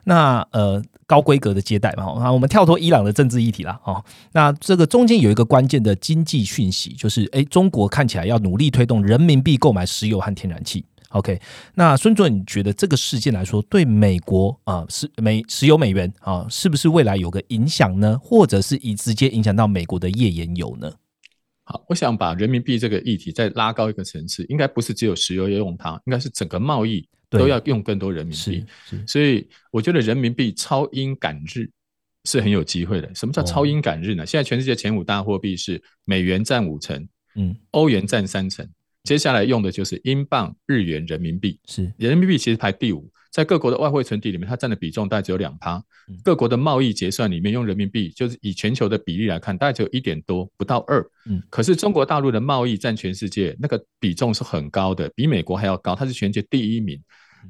[0.05, 4.05] 那呃高规格的接待嘛，那我们跳脱伊朗的政治议题啦哦。
[4.33, 10.85] 那这个中间有一个关键的经济讯息，就是诶，中国看起来要努力推动人民币购买石油和天然气。
[11.11, 11.39] OK，
[11.75, 18.18] 那孙主任，你觉得这个事件来说，对美国啊，石美石油美元啊，是不是未来有个影响呢？
[18.23, 20.91] 或者是以直接影响到美国的页岩油呢？
[21.64, 27.07] 好，我想把人民币这个议题再拉高一个层次，应该不是只有石油要用它，应该是整个贸易。
[27.39, 28.64] 都要用更多人民币，
[29.07, 31.68] 所以我觉得人民币超英赶日
[32.24, 33.12] 是很有机会的。
[33.14, 34.24] 什么叫超英赶日呢？
[34.24, 38.68] 现在全世界前五大货币是美元占五成，嗯，欧元占三成，
[39.05, 41.59] 接下来用的就是英镑、日元、人民币。
[41.66, 41.93] 是。
[41.97, 45.83] 人民币其实排第五，在各国的外汇存底里面，它占的比重大概只有两趴。
[46.22, 51.03] 各国的贸易结算里面用人民币，就是以全球的比例来看，大概只有一点多，不到二。
[51.24, 57.01] 嗯，可是中国大陆的贸易占全世界那个比重是很高的，比美国还要高，它是全球第一名。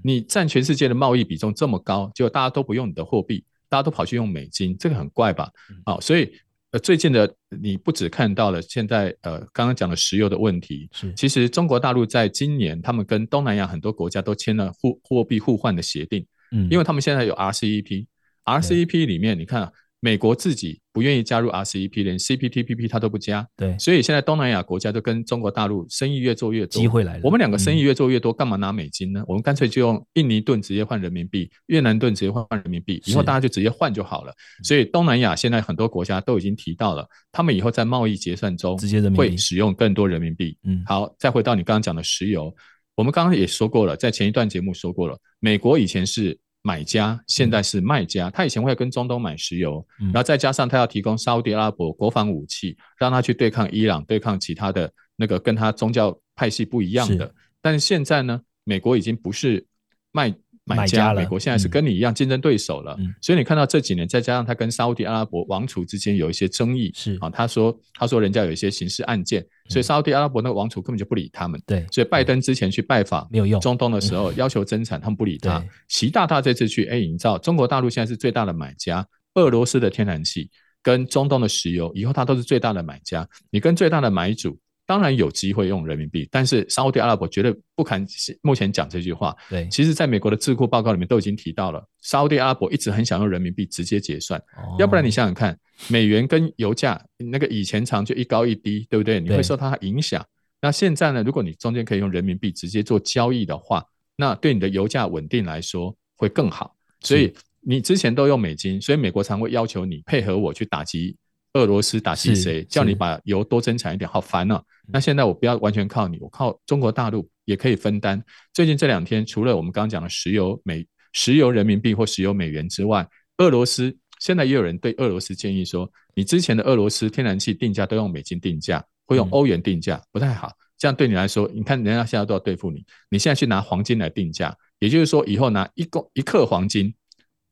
[0.05, 5.51] 你占全世界的贸易比重这么高，结果大家都不用你的货币，大家都跑去用美金，这个很怪吧？
[5.85, 6.33] 啊，所以
[6.73, 19.73] 呃，最近的你不只看到了现在呃刚刚讲的石油的问题，是其实中国大陆在今年他们跟东南亚很多国家都签了互货币互换的协定，嗯，因为他们现在有 RCEP，RCEP 里面你看。
[20.05, 23.47] 美国自己不愿意加入 RCEP，连 CPTPP 它都不加。
[23.57, 27.21] 对，所以现在东南亚国家都跟中国大陆生意越做越多，机会来了。
[27.23, 29.23] 我们两个生意越做越多，干嘛拿美金呢？
[29.29, 34.35] 我们干脆就用印尼盾直接换人民币，越南盾直接换人民币，以后大家就直接换就好了。
[34.65, 40.59] 所以东南亚现在很多国家都已经提到了，他们以后在贸易结算中直接会使用更多人民币。
[40.65, 42.53] 嗯，好，再回到你刚刚讲的石油，
[42.97, 46.37] 我们刚刚也说过了，在前一段节目说过了，美国以前是。
[46.63, 57.35] 买家现在是卖家，他以前会跟中东买石油，然后再加上他要提供沙特阿拉伯国防武器，让他去对抗伊朗、对抗其他的那个跟他宗教派系不一样的。
[57.61, 59.67] 但是现在呢，美国已经不是
[60.13, 60.35] 卖。
[60.65, 67.19] 买家，美国现在是跟你一样竞争对手了，所以你看到这几年，再加上他跟沙特阿拉伯王储之间有一些争议，是。
[67.21, 73.61] 啊，他说他说人家有一些刑事案件，所以沙特阿拉伯那个王储根本就不理他们，对，所以拜登之前去拜访没有用。
[73.61, 75.65] 中东的时候，要求增产，他们不理他。
[75.89, 79.05] 习大大这次去，哎，你知道中国大陆现在是最大的买家，
[79.35, 80.49] 俄罗斯的天然气
[80.81, 84.57] 跟中东的石油，以后他都是最大的买家，你跟最大的买主。
[84.85, 88.05] 当然有机会用人民币，但是沙特阿拉伯绝对不敢
[88.43, 89.35] 目前讲这句话。
[89.49, 94.43] 对，其实，在美国的智库报告里面都已经提到了，沙特阿拉伯一直很想用人民币直接结算。
[94.79, 95.57] 要不然你想想看，
[95.89, 99.21] 美元跟油价那个以前长就一高一低，对不对？
[99.21, 100.25] 你会受它影响。
[100.61, 101.23] 那现在呢？
[101.23, 103.85] 如果你中间可以用人民币直接做交易的话，
[104.17, 106.77] 那对你的油价稳定来说会更好。
[107.01, 111.17] 所以你之前都用美金，所以美国常会要求你配合我去打击。
[111.55, 112.65] 俄罗斯打击谁？
[112.65, 114.63] 叫你把油多增产一点，好烦啊！
[114.91, 118.23] 那现在我不要完全靠你，我靠中国大陆也可以分担。
[118.55, 130.51] 最近这两天，除了我们刚刚讲的石油美、石油人民币或石油美元之外，俄罗斯现在也有人对俄罗斯建议说，你之前的俄罗斯天然气定价都用美金定价，会用欧元定价，不太好。
[130.79, 136.95] 这样对你来说，你看人家现在都要对付你，你现在去拿黄金来定价，也就是说以后拿一公一克黄金。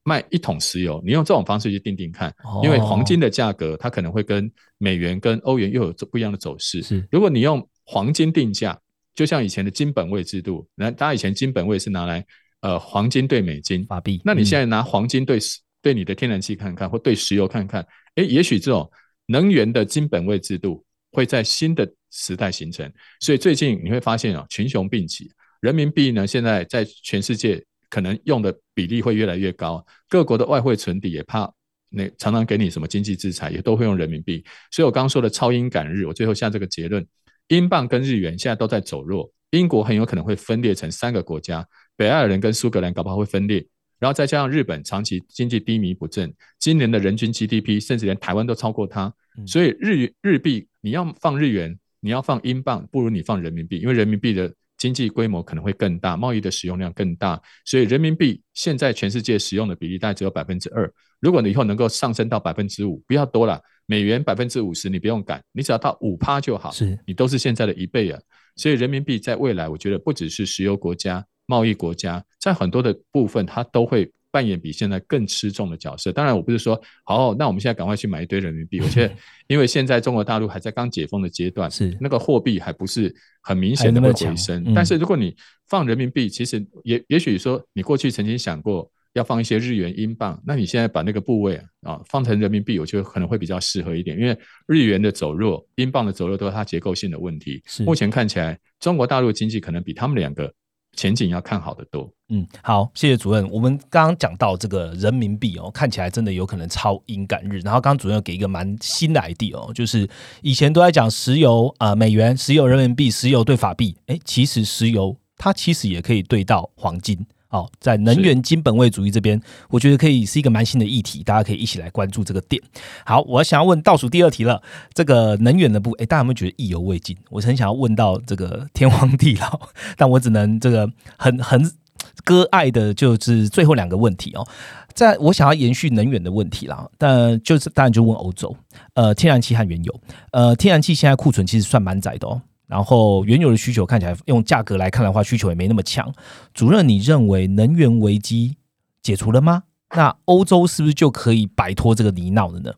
[0.02, 6.82] 卖一桶石油，你用这种方式去定定看，因为黄金的价格它可能会跟美元、跟欧元又有不一样的走势。
[6.82, 8.78] 是，如果你用黄金定价，
[9.14, 12.24] 就像以前的金本位制度，那大家以前金本位是拿来
[12.62, 15.38] 呃黄金对美金法币，那你现在拿黄金对
[15.82, 18.90] 对你的天然气看看，或对石油看看，哎，也许这种
[19.26, 20.82] 能源的金本位制度
[21.12, 22.90] 会在新的时代形成。
[23.20, 25.30] 所以最近你会发现啊，群雄并起，
[25.60, 27.62] 人民币呢现在在全世界。
[27.90, 31.52] 可能用的比例会越来越高，各国的外汇存底也怕
[31.90, 34.42] 那常常给你什么经济制裁，也都会用人民币。
[34.70, 37.04] 所以我刚刚说的超英赶日，我最后下这个结论：
[37.48, 41.66] 英镑跟日元现在都在走弱，英国很有可能会分裂成三个国家，
[41.96, 43.66] 北爱尔兰跟苏格兰搞不好会分裂，
[43.98, 49.12] 然后再加上日本长期经济低迷不振，今年的人均 GDP 甚至连台湾都超过它，
[49.46, 63.60] 所以日日币你要放日元，你要放英镑，不如你放人民币，因为人民币的经济规模可能会更大，贸易的使用量更大，所以人民币现在全世界使用的比例大概只有百分之二，如果你以后能够上升到百分之五，不要多了。
[63.84, 68.18] 美元百分之五十，你不用赶，你只要到五趴就好，是你都是现在的一倍啊。
[68.54, 76.12] 所以人民币在未来，我觉得不只是石油国家、贸易国家，在很多的部分，它都会扮演比现在更吃重的角色。
[76.12, 78.80] 当然，我不是说好，那我们现在赶快去买一堆人民币。
[78.80, 79.14] 我觉得，
[79.46, 84.72] 因为现在中国大陆还在刚解封的阶段，是那个货币还不是很明显的会回升。
[84.74, 85.36] 但是如果你
[85.68, 88.90] 放人民币，其实也也许说，你过去曾经想过。
[89.14, 97.60] 要放一些日元、英镑，那你现在把那个部位啊放成人民币，我觉得可能会比较适合一点，因为日元的走弱、英镑的走弱都是它结构性的问题。
[97.84, 100.54] 目前看起来，中国大陆经济可能比他们两个
[100.92, 102.08] 前景要看好的多。
[102.32, 103.48] 嗯，好，谢谢主任。
[103.50, 107.58] 我们刚刚讲到这个人民币哦，看起来真的有可能超英赶日。
[107.58, 110.08] 然后刚刚主任给一个蛮新的 idea 哦，就是
[110.40, 117.26] 以前都在讲石油啊、美元、石油人民币、石油对法币，哎，其实石油它其实也可以对到黄金。
[117.48, 122.62] 哦，在能源金本位主义这边，我觉得可以是一个蛮新的议题，大家可以一起来关注这个点。
[123.04, 124.62] 好，我想要问倒数第二题了，
[124.94, 127.16] 这个能源的部，哎，大家有没有觉得意犹未尽？
[127.28, 129.68] 我很想要问到这个天荒地老，
[129.98, 131.68] 但我只能这个很很
[132.24, 134.46] 割爱的，就是最后两个问题哦。
[134.94, 138.54] 在我想要延续能源的问题啦，但就是当然就问欧洲，
[138.94, 140.00] 呃，天然气和原油，
[140.32, 142.42] 呃，天然气现在库存其实算蛮窄的哦。
[142.66, 146.12] 然后原油的需求看起来，用价格来看的话，需求也没那么强。
[146.54, 148.56] 主任，你认为能源危机
[149.02, 149.64] 解除了吗？
[149.96, 152.72] 那欧洲是不是就可以摆脱这个泥淖了呢？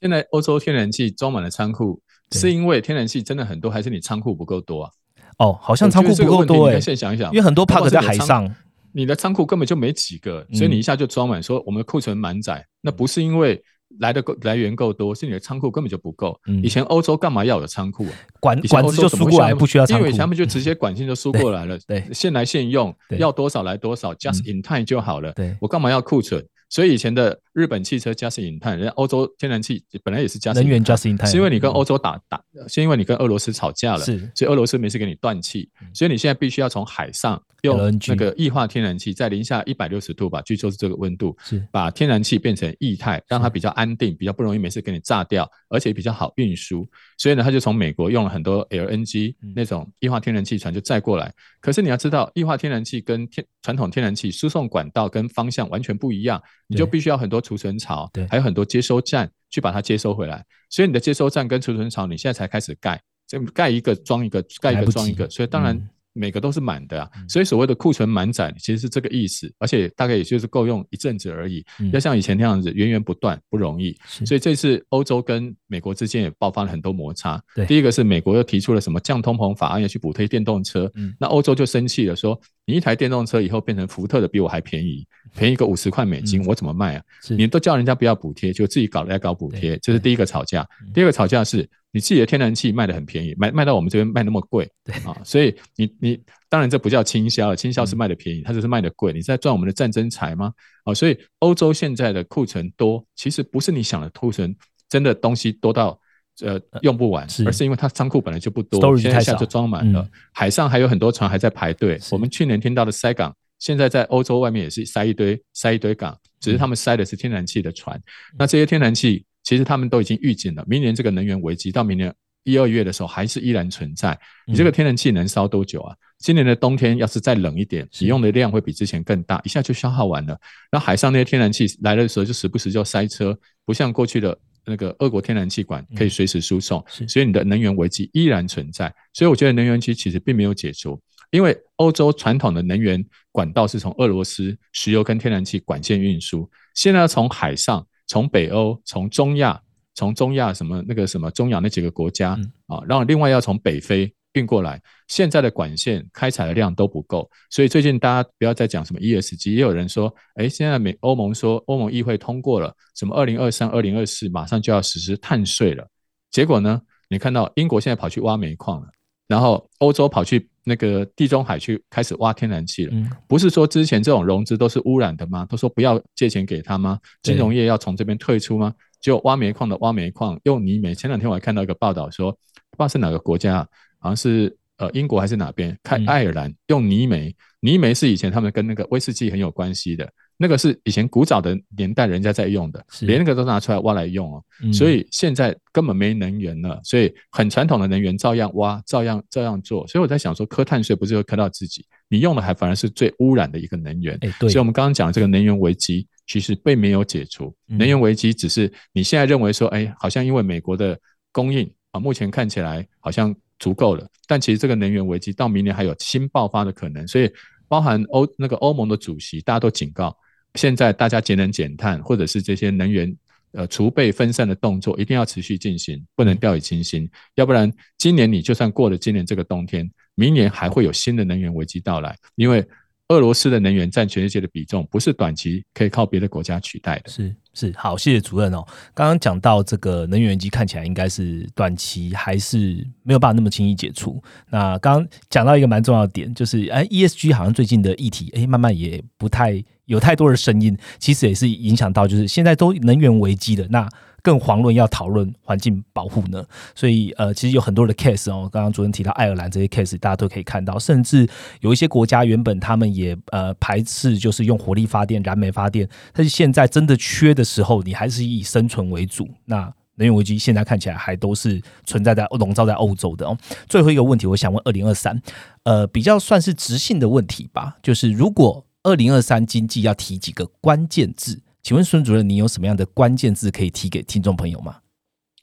[0.00, 2.00] 现在欧洲天然气装满了仓库，
[2.30, 4.90] 是因为天然气真的很多，还是你仓库不够多啊？
[5.38, 6.80] 哦，好像仓库不够多哎。
[6.80, 8.50] 先想一想，因为很多 park 在海上，
[8.92, 13.62] 你的仓库根本就没几个，所以你一下就装满，说我们的库存满载，那不是因为。
[14.00, 16.36] 来的够来源够多，是你的仓库根本就不够。
[16.60, 18.12] 以前欧洲干嘛要有仓库啊？
[18.40, 21.78] 管管子就输过来，不需要仓库，因为他们就直接管线就输过来了。
[21.86, 25.30] 对，现来现用，要多少来多少，just in time 就好了。
[25.34, 26.44] 对，我干嘛要库存？
[26.68, 41.66] 所以以前的日本汽车加息引碳，人家欧洲天然气本来也是加能源加息引碳，是因为你跟欧洲打打，是因为你跟俄罗斯吵架了，是，所以俄罗斯没事给你断气，所以你现在必须要从海上用那个液化天然气，在零下一百六十度吧，据说是这个温度，是。
[41.70, 46.86] 把天然气变成液态，让它比较安定，比较不容易没事给你炸掉，而且比较好运输。
[47.16, 51.32] 所以呢，他就从美国用了很多 LNG 那种液化天然气船就载过来。
[51.60, 60.44] 可是你要知道，液化天然气跟天传统天然气输送管道跟方向完全不一样，你就必须要很多储存槽，对，还有很多接收站去把它接收回来。
[60.70, 65.88] 所以你的接收站跟储存槽，你现在才开始盖，这盖一个装一个，盖一个装一个，所以当然。
[66.18, 71.62] 每个都是满的啊，所以所谓的库存满载其实是这个意思，而且大概也就是够用一阵子而已。
[71.92, 73.94] 要像以前那样子源源不断不容易，
[74.24, 77.38] 所以这次欧洲跟美国之间也爆发了很多摩擦。
[77.68, 80.90] 第一个是美国又提出了什么降通膨法案要去补贴电动车，
[81.20, 85.06] 那欧洲就生气了，说你一台电动车以后变成福特的比我还便宜，
[85.36, 87.02] 便宜个五十块美金，我怎么卖啊？
[87.28, 90.66] 你都叫人家不要补贴，就自己搞来搞补贴，这是第一个吵架。
[90.92, 91.68] 第二个吵架是。
[91.92, 94.70] 你自己的天然气卖的很便宜，卖卖到我们这边卖那么贵，
[95.06, 100.52] 啊，所以你你当然这不叫倾销，倾销是卖的便宜，它只是卖的贵，你在赚我们的战争财吗？
[100.84, 104.54] 啊，所以欧洲现在的库存多，其实不是你想的库存
[104.90, 105.98] 真的东西多到
[106.42, 111.98] 呃用不完，而是因为它仓库本来就不多，现在一下就装满了，海上还有很多船还在排队。
[112.10, 118.00] 我们去年听到的塞港，现在在欧洲外面也是塞一堆塞一堆港，只是他们塞的是天然气的船，
[118.38, 119.24] 那这些天然气。
[119.46, 124.18] 其实他们都已经预警了，明年这个能源危机到明年一二月的时候还是依然存在。
[124.44, 125.94] 你这个天然气能烧多久啊？
[126.18, 130.36] 今年的冬天要是再冷一点，使用的量会比之前更大，一下就消耗完了。
[130.72, 138.92] 那海上那些天然气来的时候就时不时就塞车，不像过去的那个俄国天然气管可以随时输送，所以你的能源危机依然存在。
[139.12, 141.00] 所以我觉得能源危机其实并没有解除，
[141.30, 147.86] 因为欧洲传统的能源管道是从俄罗斯石油跟天然气管线运输，现在要从海上。
[148.08, 149.60] 从北欧、从中亚、
[149.92, 165.84] 从中亚什么那个什么中亚那几个国家啊，然后另外要从北非运过来，现在的管线开采的量都不够，所以最近大家不要再讲什么 ESG，也有人说，哎，现在美欧盟说欧盟议会通过了什么二零二三、二零二四马上就要实施碳税了，
[166.30, 168.86] 结果呢，你看到英国现在跑去挖煤矿了，
[169.26, 170.48] 然后欧洲跑去。
[170.68, 172.92] 那个地中海去开始挖天然气了，
[173.28, 175.46] 不是说之前这种融资都是污染的吗？
[175.48, 176.98] 都说不要借钱给他吗？
[177.22, 178.74] 金融业要从这边退出吗？
[179.00, 180.92] 就挖煤矿的挖煤矿，用泥煤。
[180.92, 183.58] 前两天我还看到一个报道说，不知道是哪个国家，
[184.00, 190.12] 好像是呃英国还是哪边，看爱尔兰用泥煤，泥煤是以前他们跟那个威士忌很有关系的。
[190.38, 199.86] 那个是以前古早的年代人家在用的，连那个都拿出来挖来用哦，所以现在根本没能源了，所以很传统的能源照样挖，照样照样做。
[199.86, 201.86] 所以我在想说，磕碳税不是会磕到自己？
[202.08, 204.18] 你用的还反而是最污染的一个能源。
[204.40, 207.54] 所以我们刚刚讲这个能源危机，其实并没有解除。
[207.64, 210.98] 能源危机只是你现在认为说，哎，好像因为美国的
[211.32, 217.08] 供应啊，目前看起来好像足够了，但其实这个能源危机到明年还有新爆发的可能。
[217.08, 217.30] 所以
[217.68, 220.14] 包含欧那个欧盟的主席，大家都警告。
[220.56, 223.16] 现在大家节能减碳，或者是这些能源
[223.52, 227.08] 呃储备分散的动作，一定要持续进行，不能掉以轻心。
[227.34, 232.66] 要不然，今年你就算过了今年这个冬天，明年还会有新的能源危机到来，因为。
[233.08, 237.08] 俄罗斯的能源占全世界的比重，不是短期可以靠别的国家取代的。
[237.08, 238.62] 是是，好，谢谢主任哦。
[238.92, 244.22] 刚刚讲到这个能源危机，看起来应该是短期还是没有办法那么轻易解除。
[244.50, 253.88] 那刚刚讲到一个蛮重要的点，就是哎，ESG 好像最近的议题，哎，慢慢也不太有太多的声音，其实也是影响到，就是现在都能源危机的那。
[254.22, 256.44] 更遑论要讨论环境保护呢，
[256.74, 258.48] 所以呃，其实有很多的 case 哦。
[258.52, 261.28] 刚刚主任提到爱尔兰这些 case，大家都可以看到，甚至
[261.60, 269.28] 有一些国家原本他们也呃排斥就是用火力发电、燃煤发电，但是现在真的缺的时候，你还是以生存为主。
[269.44, 273.38] 那能源危机现在看起来还都是存在在笼罩在欧洲的哦。
[273.68, 275.22] 最后一个问题，我想问二零二三，
[275.62, 281.40] 呃，比较算是直性的问题吧，就是如果二零二三经济要提几个关键字。
[281.66, 284.76] 请问孙主任，你有什么样的关键字可以提给听众朋友吗？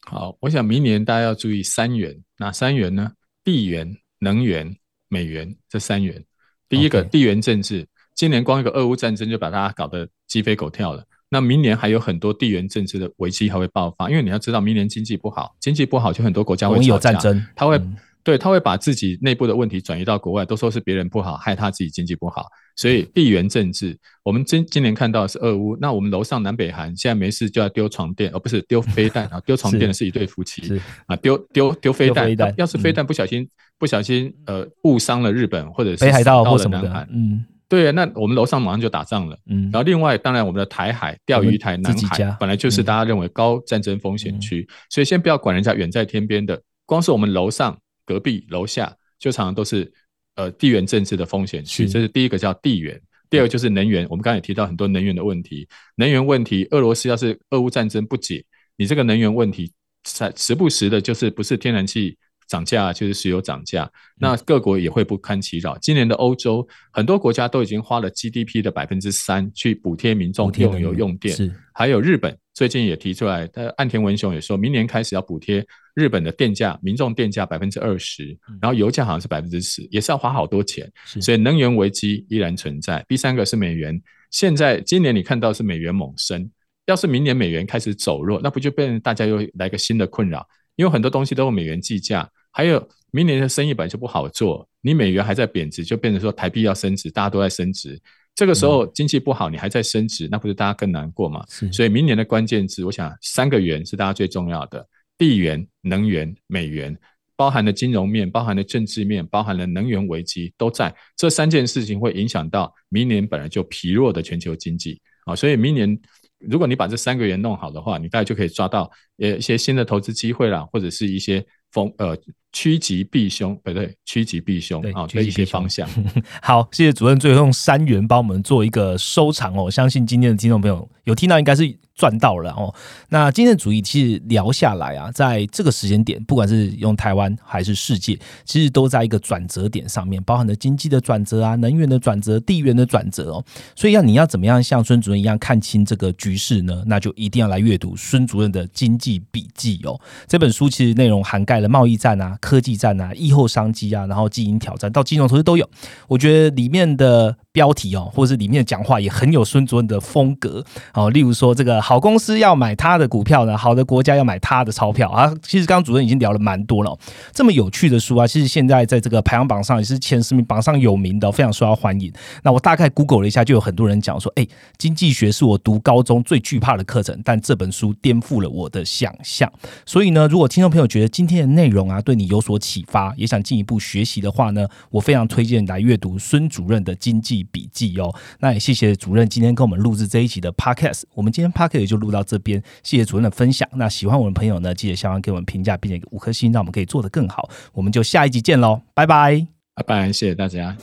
[0.05, 3.11] 好，我想明年大家要注意三元，哪三元呢？
[3.43, 4.73] 地缘、能源、
[5.09, 6.23] 美元这三元。
[6.69, 11.05] 第一个地缘政治，今年光一个俄乌战争就把大家搞得鸡飞狗跳了。
[11.27, 17.77] 那明年还有很多地缘政治的危机还会爆发，因为你要知道，明年经济不好，经济不好就很多国家会有战争，他会。
[18.25, 22.47] 对他会把自己内部的问题转移到国外，都说是别人不好，害他自己经济不好。
[22.75, 29.39] 所以地缘政治，我们今今年看到是俄乌，那我们楼上南北韩现在没事就要丢床垫，而不是丢飞弹啊！
[29.45, 33.47] 丢 床垫的是一对夫妻啊，丢丢丢飞弹，要是飞弹不小心
[33.77, 39.37] 不小心呃误伤了日本或者是北海道或什么的，嗯，对，那我们楼上马上就打仗了。
[39.47, 47.77] 嗯，然后另外当然我们的台海钓鱼台南海本来就是大家认为高战争风险区，所以先不要管人家远在天边的，光是我们楼上。
[48.05, 49.89] 隔壁楼下就常常都是
[50.35, 52.99] 呃地缘政治的风险区，这是第一个叫地缘。
[53.29, 55.67] 第二个就是能源，我们刚才也提到很多能源的问题。
[55.95, 58.43] 能源问题，俄罗斯要是俄乌战争不解，
[58.77, 59.71] 你这个能源问题
[60.03, 62.15] 在时不时的就是不是天然气
[62.47, 65.75] 涨价就是石油涨价，那各国也会不堪其扰。
[65.79, 71.35] 今年的欧洲很多国家都已经花了 GDP 的百分之三去补贴民众用油用电，
[71.73, 75.65] 还有日本最近也提出来，但，岸田文雄也说明年开始要补贴。
[75.95, 80.91] 日本的电价，民众电价百分之二十，然后油价好像是百分之十，也是要花好多钱，
[81.21, 83.05] 所以能源危机依然存在。
[83.07, 86.49] 第三个是美元，现在今年你看到是美元猛升，
[86.87, 90.47] 要是明年美元开始走弱，那不就变成大家又来个新的困扰？
[90.75, 98.01] 因为很多东西都用美元计价，还有明年的生意本来就不好做，你美元还在贬值，就变成说台币要升值，大家都在升值，
[98.33, 101.45] 这个时候经济不好，你还在升值，那不是大家更难过吗？
[101.71, 104.83] 所以明年的关键字，我想三个元是大家最重要的。
[105.17, 106.97] 地缘、能源、美元，
[107.35, 115.35] 包含了金融面，包含了政治面，包含了能源危机，都在这三件事情会影响到明年本来就疲弱的全球经济啊。
[115.35, 115.99] 所以明年
[116.39, 122.17] 如果你把这三个元弄好的话，你大概就可以抓到呃一些新的投资机会啦，或者是一些风呃
[122.53, 125.89] 趋吉避凶，不对，趋吉避凶啊的一些方向。
[126.41, 129.69] 好，谢谢主任，最后用三元帮我们做一个收场哦。
[129.69, 131.77] 相信今天的听众朋友有听到，应该是。
[131.95, 132.73] 赚到了哦！
[133.09, 143.45] 那今天的主题其实聊下来啊，在这个时间点，不管是用台湾还是世界，其实都在一个转折点上面，包含了经济的转折啊、能源的转折、地缘的转折哦。
[143.75, 146.83] 所以要你要怎么样像孙主任一样看清这个局势呢？
[146.87, 150.01] 那就一定要来阅读孙主任的经济笔记哦。
[150.27, 155.65] 这本书其实内容涵盖了贸易战啊、科技战啊、疫后商机啊，然后经营挑战到金融投资都有。
[156.09, 157.37] 我觉得里面的。
[157.53, 161.11] 标题哦，或是里面的讲话也很有孙主任的风格哦。
[161.11, 165.31] 例如说，这个好公司要买他的股票呢，好的国家要买他的钞票啊。
[165.43, 166.97] 其实刚刚主任已经聊了蛮多了，
[167.31, 172.11] 这么有趣的书啊，其实现在在这个排行榜上也是前十名榜上有名的，非常受到欢迎。
[172.41, 174.47] 那我大概 Google 了一下，就有很多人讲说，哎，
[174.79, 179.51] 经济学是我读高中最惧怕的课程，但这本书颠覆了我的想象。
[179.85, 187.42] 所以呢，如果听众朋友觉得今天的内容啊对你有所启发，也想进一步学习的话呢，我非常推荐来阅读孙主任的经济。
[187.51, 188.13] 笔记哦。
[188.39, 191.03] 那也谢谢主任今天跟我们录制这一集的 podcast。
[191.13, 193.67] 我们今天 podcast 也就录到这边，谢谢主任的分享。
[193.73, 197.49] 那喜欢我们朋友呢，记得下方给我们评价，并且五颗星，让我们可以做得更好。
[197.73, 200.75] 我们就下一集见喽，拜拜，拜拜，谢谢大家。